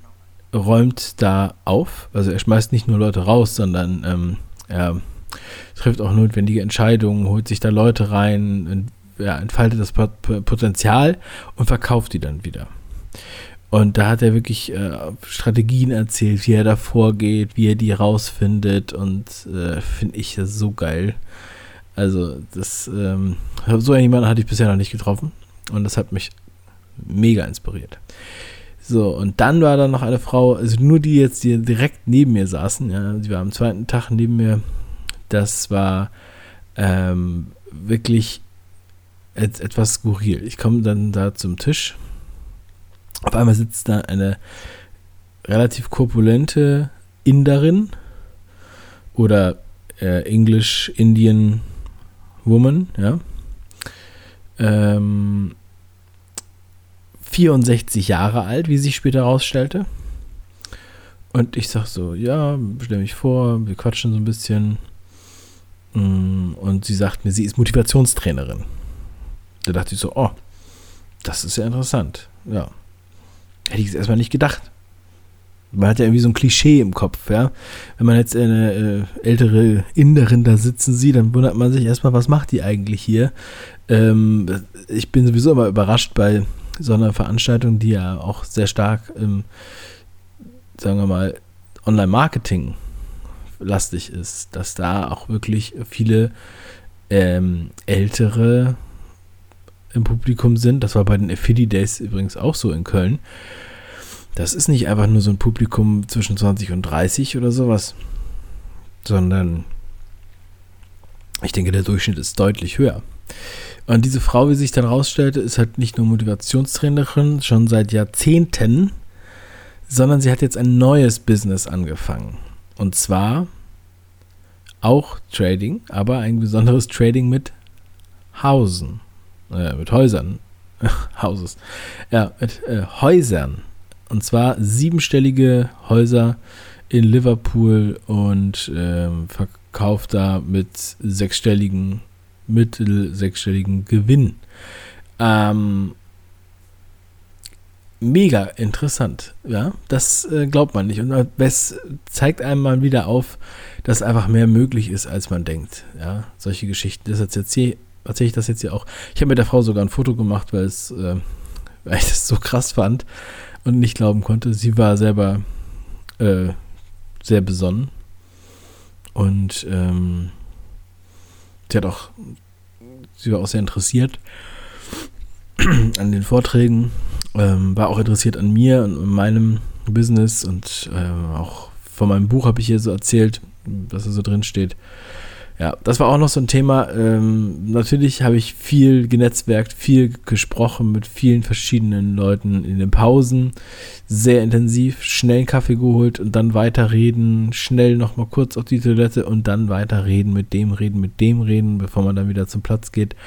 räumt 0.51 1.21
da 1.21 1.53
auf. 1.63 2.09
Also 2.11 2.31
er 2.31 2.39
schmeißt 2.39 2.71
nicht 2.71 2.87
nur 2.87 2.97
Leute 2.97 3.19
raus, 3.19 3.55
sondern 3.55 4.03
ähm, 4.03 4.37
er 4.67 4.99
trifft 5.75 6.01
auch 6.01 6.11
notwendige 6.11 6.61
Entscheidungen, 6.61 7.27
holt 7.27 7.47
sich 7.47 7.59
da 7.59 7.69
Leute 7.69 8.09
rein, 8.09 8.87
ja, 9.19 9.37
entfaltet 9.37 9.79
das 9.79 9.91
Potenzial 9.91 11.19
und 11.55 11.67
verkauft 11.67 12.13
die 12.13 12.19
dann 12.19 12.43
wieder. 12.43 12.65
Und 13.69 13.99
da 13.99 14.09
hat 14.09 14.23
er 14.23 14.33
wirklich 14.33 14.73
äh, 14.73 14.97
Strategien 15.21 15.91
erzählt, 15.91 16.47
wie 16.47 16.53
er 16.53 16.63
da 16.63 16.77
vorgeht, 16.77 17.57
wie 17.57 17.67
er 17.67 17.75
die 17.75 17.91
rausfindet 17.91 18.91
und 18.91 19.45
äh, 19.53 19.81
finde 19.81 20.17
ich 20.17 20.39
so 20.41 20.71
geil. 20.71 21.13
Also 21.99 22.37
das, 22.53 22.87
ähm, 22.87 23.35
so 23.79 23.93
jemanden 23.93 24.29
hatte 24.29 24.39
ich 24.39 24.47
bisher 24.47 24.69
noch 24.69 24.77
nicht 24.77 24.91
getroffen 24.91 25.33
und 25.73 25.83
das 25.83 25.97
hat 25.97 26.13
mich 26.13 26.29
mega 26.95 27.43
inspiriert. 27.43 27.99
So, 28.81 29.09
und 29.09 29.41
dann 29.41 29.61
war 29.61 29.75
da 29.75 29.89
noch 29.89 30.01
eine 30.01 30.17
Frau, 30.17 30.53
also 30.53 30.77
nur 30.79 31.01
die 31.01 31.17
jetzt, 31.17 31.43
die 31.43 31.57
direkt 31.57 32.07
neben 32.07 32.31
mir 32.31 32.47
saßen, 32.47 32.89
ja, 32.89 33.19
sie 33.19 33.29
war 33.29 33.41
am 33.41 33.51
zweiten 33.51 33.85
Tag 33.85 34.11
neben 34.11 34.37
mir, 34.37 34.61
das 35.27 35.71
war 35.71 36.09
ähm, 36.77 37.47
wirklich 37.69 38.39
etwas 39.35 39.95
skurril. 39.95 40.41
Ich 40.43 40.57
komme 40.57 40.81
dann 40.81 41.11
da 41.11 41.35
zum 41.35 41.57
Tisch. 41.57 41.97
Auf 43.23 43.35
einmal 43.35 43.55
sitzt 43.55 43.89
da 43.89 43.99
eine 43.99 44.37
relativ 45.45 45.89
korpulente 45.89 46.91
Inderin 47.25 47.89
oder 49.15 49.57
äh, 49.99 50.23
English 50.23 50.93
Indian 50.95 51.59
Woman, 52.49 52.89
ja. 52.97 53.19
Ähm, 54.57 55.55
64 57.21 58.07
Jahre 58.07 58.43
alt, 58.43 58.67
wie 58.67 58.77
sich 58.77 58.95
später 58.95 59.19
herausstellte. 59.19 59.85
Und 61.31 61.55
ich 61.55 61.69
sag 61.69 61.85
so, 61.85 62.15
ja, 62.15 62.57
stell 62.81 62.99
mich 62.99 63.13
vor, 63.13 63.65
wir 63.67 63.75
quatschen 63.75 64.11
so 64.11 64.17
ein 64.17 64.25
bisschen. 64.25 64.77
Mm, 65.93 66.53
und 66.53 66.85
sie 66.85 66.95
sagt 66.95 67.23
mir, 67.23 67.31
sie 67.31 67.45
ist 67.45 67.57
Motivationstrainerin. 67.57 68.65
Da 69.65 69.71
dachte 69.71 69.93
ich 69.93 70.01
so, 70.01 70.13
oh, 70.15 70.31
das 71.23 71.45
ist 71.45 71.57
ja 71.57 71.65
interessant. 71.65 72.29
Ja. 72.45 72.71
Hätte 73.69 73.81
ich 73.81 73.89
es 73.89 73.95
erstmal 73.95 74.17
nicht 74.17 74.31
gedacht. 74.31 74.71
Man 75.71 75.89
hat 75.89 75.99
ja 75.99 76.05
irgendwie 76.05 76.21
so 76.21 76.29
ein 76.29 76.33
Klischee 76.33 76.79
im 76.79 76.93
Kopf, 76.93 77.29
ja. 77.29 77.51
Wenn 77.97 78.07
man 78.07 78.15
jetzt 78.15 78.35
eine 78.35 79.07
äh, 79.23 79.27
ältere 79.27 79.83
Inderin 79.93 80.43
da 80.43 80.57
sitzen 80.57 80.93
sieht, 80.93 81.15
dann 81.15 81.33
wundert 81.33 81.55
man 81.55 81.71
sich 81.71 81.85
erstmal, 81.85 82.13
was 82.13 82.27
macht 82.27 82.51
die 82.51 82.63
eigentlich 82.63 83.01
hier? 83.01 83.31
Ähm, 83.87 84.47
ich 84.87 85.11
bin 85.11 85.27
sowieso 85.27 85.51
immer 85.51 85.67
überrascht 85.67 86.13
bei 86.15 86.43
so 86.79 86.93
einer 86.93 87.13
Veranstaltung, 87.13 87.77
die 87.77 87.89
ja 87.89 88.17
auch 88.17 88.45
sehr 88.45 88.67
stark 88.67 89.13
im, 89.15 89.43
sagen 90.79 90.97
wir 90.97 91.07
mal, 91.07 91.35
Online-Marketing 91.85 92.75
lastig 93.59 94.11
ist, 94.11 94.55
dass 94.55 94.73
da 94.75 95.09
auch 95.09 95.29
wirklich 95.29 95.73
viele 95.89 96.31
ähm, 97.09 97.71
ältere 97.85 98.75
im 99.93 100.03
Publikum 100.03 100.57
sind. 100.57 100.83
Das 100.83 100.95
war 100.95 101.05
bei 101.05 101.17
den 101.17 101.31
Affili 101.31 101.67
Days 101.67 101.99
übrigens 101.99 102.37
auch 102.37 102.55
so 102.55 102.71
in 102.71 102.83
Köln. 102.83 103.19
Das 104.35 104.53
ist 104.53 104.67
nicht 104.67 104.87
einfach 104.87 105.07
nur 105.07 105.21
so 105.21 105.31
ein 105.31 105.37
Publikum 105.37 106.07
zwischen 106.07 106.37
20 106.37 106.71
und 106.71 106.83
30 106.83 107.37
oder 107.37 107.51
sowas, 107.51 107.95
sondern 109.05 109.65
ich 111.41 111.51
denke, 111.51 111.71
der 111.71 111.83
Durchschnitt 111.83 112.17
ist 112.17 112.39
deutlich 112.39 112.77
höher. 112.77 113.01
Und 113.87 114.05
diese 114.05 114.21
Frau, 114.21 114.49
wie 114.49 114.55
sich 114.55 114.71
dann 114.71 114.85
rausstellte, 114.85 115.39
ist 115.39 115.57
halt 115.57 115.77
nicht 115.77 115.97
nur 115.97 116.05
Motivationstrainerin, 116.05 117.41
schon 117.41 117.67
seit 117.67 117.91
Jahrzehnten, 117.91 118.91
sondern 119.87 120.21
sie 120.21 120.31
hat 120.31 120.41
jetzt 120.41 120.57
ein 120.57 120.77
neues 120.77 121.19
Business 121.19 121.65
angefangen. 121.65 122.37
Und 122.77 122.95
zwar 122.95 123.47
auch 124.81 125.19
Trading, 125.31 125.81
aber 125.89 126.19
ein 126.19 126.39
besonderes 126.39 126.87
Trading 126.87 127.29
mit 127.29 127.51
Hausen 128.41 129.01
äh, 129.51 129.73
mit 129.73 129.91
Häusern, 129.91 130.39
Hauses, 131.21 131.57
ja, 132.11 132.31
mit 132.39 132.63
äh, 132.67 132.83
Häusern. 133.01 133.63
Und 134.09 134.23
zwar 134.23 134.57
siebenstellige 134.59 135.69
Häuser 135.87 136.37
in 136.89 137.03
Liverpool 137.03 137.99
und 138.07 138.71
ähm, 138.75 139.29
verkauft 139.29 140.15
da 140.15 140.41
mit 140.45 140.97
sechsstelligen, 140.99 142.01
mittel 142.47 143.13
sechsstelligen 143.13 143.85
Gewinn. 143.85 144.35
Ähm, 145.19 145.93
mega 147.99 148.45
interessant, 148.45 149.35
ja. 149.43 149.73
Das 149.87 150.25
äh, 150.25 150.47
glaubt 150.47 150.73
man 150.73 150.87
nicht. 150.87 150.99
Und 150.99 151.27
es 151.37 151.79
zeigt 152.05 152.41
einem 152.41 152.61
mal 152.61 152.81
wieder 152.81 153.05
auf, 153.05 153.37
dass 153.83 154.01
einfach 154.01 154.27
mehr 154.27 154.47
möglich 154.47 154.89
ist, 154.89 155.05
als 155.05 155.29
man 155.29 155.45
denkt. 155.45 155.85
Ja, 155.99 156.23
solche 156.37 156.65
Geschichten. 156.65 157.11
Das 157.11 157.19
erzähle 157.19 157.77
erzähle 158.05 158.27
ich 158.27 158.33
das 158.33 158.47
jetzt 158.47 158.61
hier 158.61 158.73
auch. 158.73 158.87
Ich 159.13 159.21
habe 159.21 159.27
mit 159.27 159.37
der 159.37 159.45
Frau 159.45 159.61
sogar 159.61 159.85
ein 159.85 159.89
Foto 159.89 160.15
gemacht, 160.15 160.51
äh, 160.51 160.67
weil 161.83 161.97
ich 161.97 162.09
das 162.09 162.27
so 162.27 162.37
krass 162.37 162.71
fand 162.71 163.05
und 163.63 163.79
nicht 163.79 163.95
glauben 163.95 164.21
konnte. 164.21 164.53
Sie 164.53 164.77
war 164.77 164.97
selber 164.97 165.41
äh, 166.19 166.49
sehr 167.23 167.41
besonnen 167.41 167.89
und 169.13 169.65
ähm, 169.69 170.31
sie 171.71 171.77
hat 171.77 171.85
auch, 171.85 172.09
sie 173.15 173.31
war 173.31 173.39
auch 173.39 173.47
sehr 173.47 173.59
interessiert 173.59 174.19
an 175.97 176.11
den 176.11 176.23
Vorträgen, 176.23 176.91
ähm, 177.35 177.75
war 177.75 177.89
auch 177.89 177.99
interessiert 177.99 178.37
an 178.37 178.51
mir 178.51 178.83
und 178.83 179.05
meinem 179.05 179.59
Business 179.85 180.43
und 180.43 180.89
äh, 180.93 181.37
auch 181.37 181.69
von 181.83 182.09
meinem 182.09 182.27
Buch 182.27 182.45
habe 182.45 182.61
ich 182.61 182.67
hier 182.67 182.79
so 182.79 182.91
erzählt, 182.91 183.41
was 183.65 184.05
da 184.05 184.11
so 184.11 184.21
drin 184.21 184.43
steht. 184.43 184.75
Ja, 185.59 185.75
das 185.83 185.99
war 185.99 186.07
auch 186.07 186.17
noch 186.17 186.29
so 186.29 186.39
ein 186.39 186.47
Thema. 186.47 186.89
Ähm, 186.89 187.69
natürlich 187.69 188.21
habe 188.21 188.37
ich 188.37 188.53
viel 188.53 189.09
genetzwerkt, 189.09 189.73
viel 189.73 190.13
gesprochen 190.25 190.93
mit 190.93 191.05
vielen 191.05 191.43
verschiedenen 191.43 192.15
Leuten 192.15 192.63
in 192.63 192.79
den 192.79 192.91
Pausen. 192.91 193.51
Sehr 194.07 194.41
intensiv, 194.41 195.03
schnell 195.03 195.39
einen 195.39 195.45
Kaffee 195.45 195.75
geholt 195.75 196.17
und 196.17 196.33
dann 196.33 196.53
weiterreden, 196.53 197.51
schnell 197.51 197.97
nochmal 197.97 198.27
kurz 198.27 198.55
auf 198.55 198.63
die 198.63 198.79
Toilette 198.79 199.25
und 199.25 199.49
dann 199.49 199.67
weiterreden, 199.67 200.31
mit 200.31 200.53
dem 200.53 200.71
reden, 200.71 201.01
mit 201.01 201.19
dem 201.19 201.41
reden, 201.41 201.77
bevor 201.77 202.03
man 202.03 202.15
dann 202.15 202.29
wieder 202.29 202.47
zum 202.47 202.61
Platz 202.61 202.93
geht. 202.93 203.17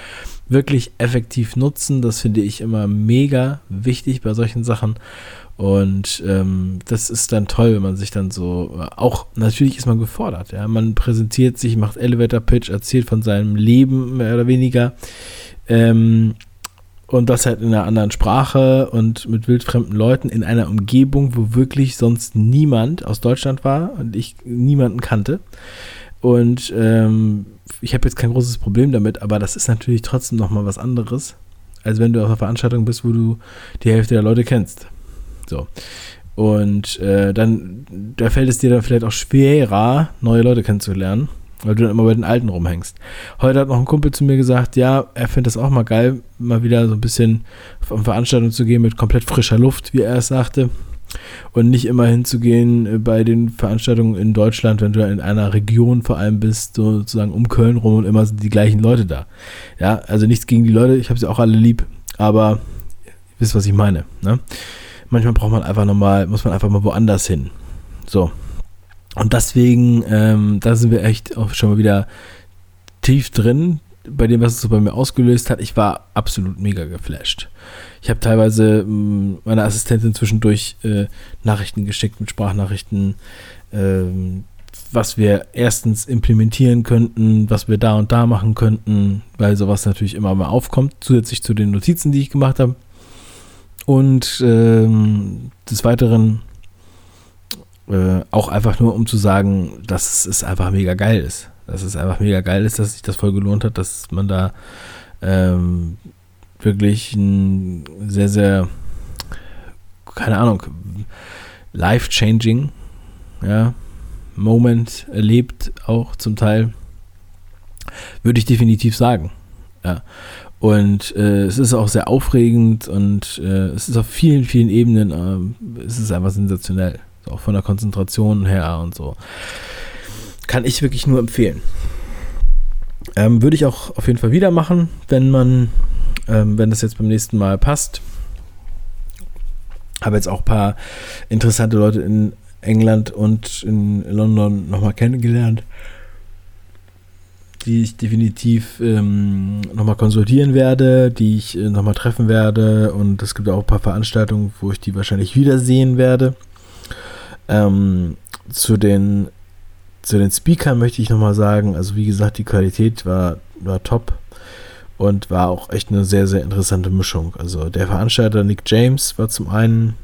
Wirklich 0.48 0.90
effektiv 0.96 1.54
nutzen, 1.56 2.00
das 2.00 2.22
finde 2.22 2.40
ich 2.40 2.62
immer 2.62 2.86
mega 2.86 3.60
wichtig 3.68 4.22
bei 4.22 4.32
solchen 4.32 4.64
Sachen. 4.64 4.94
Und 5.56 6.22
ähm, 6.26 6.78
das 6.86 7.10
ist 7.10 7.30
dann 7.32 7.46
toll, 7.46 7.74
wenn 7.74 7.82
man 7.82 7.96
sich 7.96 8.10
dann 8.10 8.30
so, 8.30 8.74
äh, 8.78 8.86
auch 8.96 9.26
natürlich 9.36 9.76
ist 9.76 9.86
man 9.86 9.98
gefordert, 9.98 10.50
ja. 10.52 10.66
Man 10.66 10.94
präsentiert 10.94 11.58
sich, 11.58 11.76
macht 11.76 11.96
Elevator 11.96 12.40
Pitch, 12.40 12.68
erzählt 12.68 13.06
von 13.06 13.22
seinem 13.22 13.54
Leben 13.54 14.16
mehr 14.16 14.34
oder 14.34 14.46
weniger. 14.46 14.94
Ähm, 15.68 16.34
und 17.06 17.28
das 17.28 17.44
halt 17.44 17.60
in 17.60 17.68
einer 17.68 17.84
anderen 17.84 18.10
Sprache 18.10 18.88
und 18.88 19.28
mit 19.28 19.46
wildfremden 19.46 19.94
Leuten 19.94 20.30
in 20.30 20.42
einer 20.42 20.68
Umgebung, 20.68 21.36
wo 21.36 21.54
wirklich 21.54 21.98
sonst 21.98 22.34
niemand 22.34 23.04
aus 23.04 23.20
Deutschland 23.20 23.64
war 23.64 23.92
und 23.98 24.16
ich 24.16 24.36
niemanden 24.44 25.00
kannte. 25.02 25.40
Und 26.22 26.72
ähm, 26.74 27.44
ich 27.82 27.92
habe 27.92 28.08
jetzt 28.08 28.16
kein 28.16 28.32
großes 28.32 28.58
Problem 28.58 28.92
damit, 28.92 29.20
aber 29.20 29.38
das 29.38 29.56
ist 29.56 29.68
natürlich 29.68 30.00
trotzdem 30.00 30.38
nochmal 30.38 30.64
was 30.64 30.78
anderes, 30.78 31.36
als 31.84 31.98
wenn 31.98 32.14
du 32.14 32.20
auf 32.20 32.26
einer 32.26 32.36
Veranstaltung 32.36 32.86
bist, 32.86 33.04
wo 33.04 33.12
du 33.12 33.38
die 33.82 33.90
Hälfte 33.90 34.14
der 34.14 34.22
Leute 34.22 34.44
kennst. 34.44 34.86
So. 35.52 35.66
Und 36.34 36.98
äh, 37.00 37.34
dann, 37.34 37.84
da 38.16 38.30
fällt 38.30 38.48
es 38.48 38.58
dir 38.58 38.70
dann 38.70 38.82
vielleicht 38.82 39.04
auch 39.04 39.12
schwerer, 39.12 40.10
neue 40.22 40.40
Leute 40.40 40.62
kennenzulernen, 40.62 41.28
weil 41.62 41.74
du 41.74 41.82
dann 41.82 41.90
immer 41.90 42.04
bei 42.04 42.14
den 42.14 42.24
Alten 42.24 42.48
rumhängst. 42.48 42.96
Heute 43.42 43.60
hat 43.60 43.68
noch 43.68 43.78
ein 43.78 43.84
Kumpel 43.84 44.12
zu 44.12 44.24
mir 44.24 44.38
gesagt, 44.38 44.76
ja, 44.76 45.10
er 45.14 45.28
findet 45.28 45.48
das 45.48 45.62
auch 45.62 45.68
mal 45.68 45.84
geil, 45.84 46.22
mal 46.38 46.62
wieder 46.62 46.88
so 46.88 46.94
ein 46.94 47.02
bisschen 47.02 47.44
auf 47.82 47.92
eine 47.92 48.04
Veranstaltung 48.04 48.50
zu 48.50 48.64
gehen 48.64 48.80
mit 48.80 48.96
komplett 48.96 49.24
frischer 49.24 49.58
Luft, 49.58 49.92
wie 49.92 50.00
er 50.00 50.16
es 50.16 50.28
sagte. 50.28 50.70
Und 51.52 51.68
nicht 51.68 51.84
immer 51.84 52.06
hinzugehen 52.06 52.86
äh, 52.86 52.98
bei 52.98 53.24
den 53.24 53.50
Veranstaltungen 53.50 54.14
in 54.14 54.32
Deutschland, 54.32 54.80
wenn 54.80 54.94
du 54.94 55.06
in 55.06 55.20
einer 55.20 55.52
Region 55.52 56.00
vor 56.00 56.16
allem 56.16 56.40
bist, 56.40 56.76
sozusagen 56.76 57.32
um 57.32 57.48
Köln 57.48 57.76
rum 57.76 57.96
und 57.96 58.06
immer 58.06 58.24
sind 58.24 58.42
die 58.42 58.48
gleichen 58.48 58.80
Leute 58.80 59.04
da. 59.04 59.26
Ja, 59.78 59.96
also 60.06 60.26
nichts 60.26 60.46
gegen 60.46 60.64
die 60.64 60.72
Leute, 60.72 60.96
ich 60.96 61.10
habe 61.10 61.20
sie 61.20 61.28
auch 61.28 61.38
alle 61.38 61.54
lieb, 61.54 61.84
aber 62.16 62.60
ihr 63.04 63.12
wisst, 63.38 63.54
was 63.54 63.66
ich 63.66 63.74
meine. 63.74 64.06
Ne? 64.22 64.38
Manchmal 65.12 65.34
braucht 65.34 65.52
man 65.52 65.62
einfach 65.62 65.84
nochmal, 65.84 66.26
muss 66.26 66.44
man 66.44 66.52
einfach 66.52 66.68
mal 66.68 66.82
woanders 66.82 67.26
hin. 67.26 67.50
So. 68.06 68.32
Und 69.14 69.32
deswegen, 69.32 70.04
ähm, 70.08 70.58
da 70.60 70.74
sind 70.74 70.90
wir 70.90 71.04
echt 71.04 71.36
auch 71.36 71.54
schon 71.54 71.70
mal 71.70 71.78
wieder 71.78 72.08
tief 73.02 73.30
drin 73.30 73.80
bei 74.08 74.26
dem, 74.26 74.40
was 74.40 74.54
es 74.54 74.60
so 74.62 74.68
bei 74.68 74.80
mir 74.80 74.94
ausgelöst 74.94 75.50
hat. 75.50 75.60
Ich 75.60 75.76
war 75.76 76.08
absolut 76.14 76.58
mega 76.58 76.86
geflasht. 76.86 77.48
Ich 78.00 78.10
habe 78.10 78.20
teilweise 78.20 78.84
mm, 78.84 79.38
meiner 79.44 79.64
Assistentin 79.64 80.14
zwischendurch 80.14 80.76
äh, 80.82 81.06
Nachrichten 81.44 81.84
geschickt 81.84 82.18
mit 82.18 82.30
Sprachnachrichten, 82.30 83.14
ähm, 83.72 84.44
was 84.90 85.18
wir 85.18 85.46
erstens 85.52 86.06
implementieren 86.06 86.82
könnten, 86.82 87.48
was 87.50 87.68
wir 87.68 87.78
da 87.78 87.94
und 87.94 88.12
da 88.12 88.26
machen 88.26 88.54
könnten, 88.54 89.22
weil 89.38 89.56
sowas 89.56 89.84
natürlich 89.84 90.14
immer 90.14 90.34
mal 90.34 90.48
aufkommt, 90.48 90.94
zusätzlich 91.00 91.42
zu 91.42 91.54
den 91.54 91.70
Notizen, 91.70 92.12
die 92.12 92.20
ich 92.20 92.30
gemacht 92.30 92.58
habe. 92.58 92.74
Und 93.86 94.42
ähm, 94.44 95.50
des 95.68 95.84
Weiteren 95.84 96.42
äh, 97.88 98.20
auch 98.30 98.48
einfach 98.48 98.78
nur, 98.80 98.94
um 98.94 99.06
zu 99.06 99.16
sagen, 99.16 99.82
dass 99.86 100.26
es 100.26 100.44
einfach 100.44 100.70
mega 100.70 100.94
geil 100.94 101.20
ist. 101.20 101.50
Dass 101.66 101.82
es 101.82 101.96
einfach 101.96 102.20
mega 102.20 102.40
geil 102.40 102.64
ist, 102.64 102.78
dass 102.78 102.92
sich 102.92 103.02
das 103.02 103.16
voll 103.16 103.32
gelohnt 103.32 103.64
hat, 103.64 103.78
dass 103.78 104.10
man 104.10 104.28
da 104.28 104.52
ähm, 105.20 105.96
wirklich 106.60 107.14
ein 107.14 107.84
sehr, 108.06 108.28
sehr, 108.28 108.68
keine 110.14 110.38
Ahnung, 110.38 110.62
life-changing 111.72 112.70
ja, 113.42 113.74
Moment 114.36 115.06
erlebt, 115.12 115.72
auch 115.86 116.16
zum 116.16 116.36
Teil, 116.36 116.72
würde 118.22 118.38
ich 118.38 118.44
definitiv 118.44 118.96
sagen. 118.96 119.30
Ja. 119.84 120.02
Und 120.62 121.16
äh, 121.16 121.42
es 121.42 121.58
ist 121.58 121.74
auch 121.74 121.88
sehr 121.88 122.06
aufregend 122.06 122.86
und 122.86 123.40
äh, 123.42 123.70
es 123.70 123.88
ist 123.88 123.96
auf 123.96 124.06
vielen, 124.06 124.44
vielen 124.44 124.68
Ebenen, 124.68 125.10
äh, 125.10 125.84
es 125.84 125.98
ist 125.98 126.12
einfach 126.12 126.30
sensationell. 126.30 127.00
auch 127.28 127.40
von 127.40 127.54
der 127.54 127.64
Konzentration 127.64 128.46
her 128.46 128.78
und 128.78 128.94
so. 128.94 129.16
Kann 130.46 130.64
ich 130.64 130.80
wirklich 130.80 131.08
nur 131.08 131.18
empfehlen. 131.18 131.62
Ähm, 133.16 133.42
würde 133.42 133.56
ich 133.56 133.66
auch 133.66 133.96
auf 133.96 134.06
jeden 134.06 134.20
Fall 134.20 134.30
wieder 134.30 134.52
machen, 134.52 134.88
wenn 135.08 135.30
man, 135.30 135.70
ähm, 136.28 136.56
wenn 136.58 136.70
das 136.70 136.80
jetzt 136.82 136.96
beim 136.96 137.08
nächsten 137.08 137.38
Mal 137.38 137.58
passt. 137.58 138.00
Habe 140.00 140.14
jetzt 140.14 140.28
auch 140.28 140.42
ein 140.42 140.44
paar 140.44 140.76
interessante 141.28 141.76
Leute 141.76 142.02
in 142.02 142.34
England 142.60 143.10
und 143.10 143.64
in 143.64 144.04
London 144.08 144.70
nochmal 144.70 144.94
kennengelernt 144.94 145.64
die 147.64 147.82
ich 147.82 147.96
definitiv 147.96 148.80
ähm, 148.80 149.60
nochmal 149.74 149.96
konsultieren 149.96 150.54
werde, 150.54 151.10
die 151.10 151.36
ich 151.36 151.56
äh, 151.56 151.70
nochmal 151.70 151.94
treffen 151.94 152.28
werde. 152.28 152.92
Und 152.92 153.22
es 153.22 153.34
gibt 153.34 153.48
auch 153.48 153.60
ein 153.60 153.66
paar 153.66 153.78
Veranstaltungen, 153.78 154.52
wo 154.60 154.72
ich 154.72 154.80
die 154.80 154.94
wahrscheinlich 154.94 155.36
wiedersehen 155.36 155.96
werde. 155.96 156.34
Ähm, 157.48 158.16
zu 158.50 158.76
den 158.76 159.28
zu 160.02 160.18
den 160.18 160.30
Speakern 160.30 160.78
möchte 160.78 161.00
ich 161.00 161.10
nochmal 161.10 161.34
sagen, 161.34 161.76
also 161.76 161.94
wie 161.94 162.06
gesagt, 162.06 162.38
die 162.38 162.44
Qualität 162.44 163.06
war, 163.06 163.38
war 163.60 163.82
top 163.82 164.12
und 164.98 165.30
war 165.30 165.48
auch 165.48 165.70
echt 165.70 165.90
eine 165.90 166.04
sehr, 166.04 166.26
sehr 166.26 166.42
interessante 166.42 166.90
Mischung. 166.90 167.34
Also 167.38 167.68
der 167.68 167.86
Veranstalter 167.86 168.44
Nick 168.44 168.62
James 168.66 169.16
war 169.18 169.28
zum 169.28 169.48
einen 169.48 169.94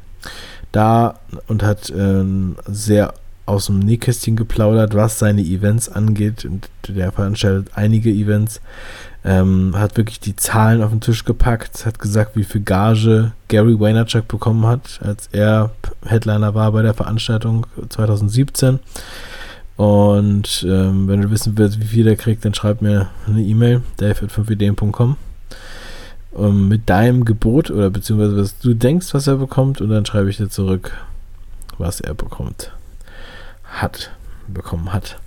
da 0.71 1.19
und 1.47 1.63
hat 1.63 1.89
äh, 1.89 2.23
sehr 2.67 3.13
aus 3.49 3.65
dem 3.65 3.79
Nähkästchen 3.79 4.35
geplaudert, 4.35 4.93
was 4.93 5.19
seine 5.19 5.41
Events 5.41 5.89
angeht. 5.89 6.45
Und 6.45 6.69
der 6.87 7.11
veranstaltet 7.11 7.71
einige 7.75 8.09
Events. 8.09 8.61
Ähm, 9.25 9.73
hat 9.75 9.97
wirklich 9.97 10.21
die 10.21 10.37
Zahlen 10.37 10.81
auf 10.81 10.91
den 10.91 11.01
Tisch 11.01 11.25
gepackt, 11.25 11.85
hat 11.85 11.99
gesagt, 11.99 12.37
wie 12.37 12.45
viel 12.45 12.61
Gage 12.61 13.33
Gary 13.49 13.77
Vaynerchuk 13.77 14.29
bekommen 14.29 14.65
hat, 14.65 15.01
als 15.03 15.27
er 15.33 15.71
Headliner 16.05 16.55
war 16.55 16.71
bei 16.71 16.83
der 16.83 16.93
Veranstaltung 16.93 17.67
2017. 17.89 18.79
Und 19.75 20.65
ähm, 20.67 21.09
wenn 21.09 21.21
du 21.21 21.31
wissen 21.31 21.57
willst, 21.57 21.81
wie 21.81 21.85
viel 21.85 22.05
der 22.05 22.15
kriegt, 22.15 22.45
dann 22.45 22.53
schreib 22.53 22.81
mir 22.81 23.09
eine 23.27 23.41
E-Mail, 23.41 23.81
dave.5ideen.com 23.97 25.17
ähm, 26.37 26.67
mit 26.69 26.89
deinem 26.89 27.25
Gebot 27.25 27.71
oder 27.71 27.89
beziehungsweise 27.89 28.37
was 28.37 28.57
du 28.59 28.73
denkst, 28.73 29.13
was 29.13 29.27
er 29.27 29.35
bekommt 29.35 29.81
und 29.81 29.89
dann 29.89 30.05
schreibe 30.05 30.29
ich 30.29 30.37
dir 30.37 30.49
zurück, 30.49 30.93
was 31.77 31.99
er 31.99 32.13
bekommt 32.13 32.71
hat, 33.69 34.11
bekommen 34.47 34.91
hat. 34.93 35.17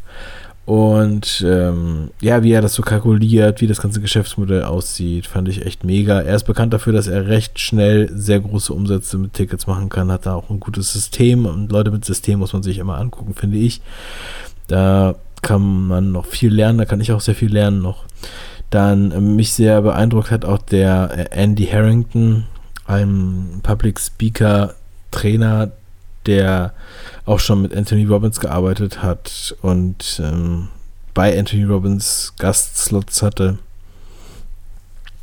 Und 0.64 1.44
ähm, 1.44 2.10
ja, 2.20 2.44
wie 2.44 2.52
er 2.52 2.62
das 2.62 2.74
so 2.74 2.82
kalkuliert, 2.82 3.60
wie 3.60 3.66
das 3.66 3.82
ganze 3.82 4.00
Geschäftsmodell 4.00 4.62
aussieht, 4.62 5.26
fand 5.26 5.48
ich 5.48 5.66
echt 5.66 5.82
mega. 5.82 6.20
Er 6.20 6.36
ist 6.36 6.44
bekannt 6.44 6.72
dafür, 6.72 6.92
dass 6.92 7.08
er 7.08 7.26
recht 7.26 7.58
schnell 7.58 8.08
sehr 8.14 8.38
große 8.38 8.72
Umsätze 8.72 9.18
mit 9.18 9.32
Tickets 9.32 9.66
machen 9.66 9.88
kann, 9.88 10.12
hat 10.12 10.26
da 10.26 10.34
auch 10.34 10.50
ein 10.50 10.60
gutes 10.60 10.92
System 10.92 11.46
und 11.46 11.72
Leute 11.72 11.90
mit 11.90 12.04
System 12.04 12.38
muss 12.38 12.52
man 12.52 12.62
sich 12.62 12.78
immer 12.78 12.98
angucken, 12.98 13.34
finde 13.34 13.58
ich. 13.58 13.80
Da 14.68 15.16
kann 15.42 15.88
man 15.88 16.12
noch 16.12 16.26
viel 16.26 16.54
lernen, 16.54 16.78
da 16.78 16.84
kann 16.84 17.00
ich 17.00 17.10
auch 17.10 17.20
sehr 17.20 17.34
viel 17.34 17.52
lernen 17.52 17.82
noch. 17.82 18.04
Dann 18.70 19.10
äh, 19.10 19.20
mich 19.20 19.52
sehr 19.52 19.82
beeindruckt 19.82 20.30
hat 20.30 20.44
auch 20.44 20.58
der 20.58 21.10
äh, 21.32 21.42
Andy 21.42 21.66
Harrington, 21.66 22.44
ein 22.86 23.60
Public 23.64 23.98
Speaker 23.98 24.74
Trainer, 25.10 25.72
der 26.26 26.72
auch 27.24 27.40
schon 27.40 27.62
mit 27.62 27.74
Anthony 27.74 28.04
Robbins 28.04 28.40
gearbeitet 28.40 29.02
hat 29.02 29.56
und 29.62 30.20
ähm, 30.22 30.68
bei 31.14 31.38
Anthony 31.38 31.64
Robbins 31.64 32.34
Gastslots 32.38 33.22
hatte. 33.22 33.58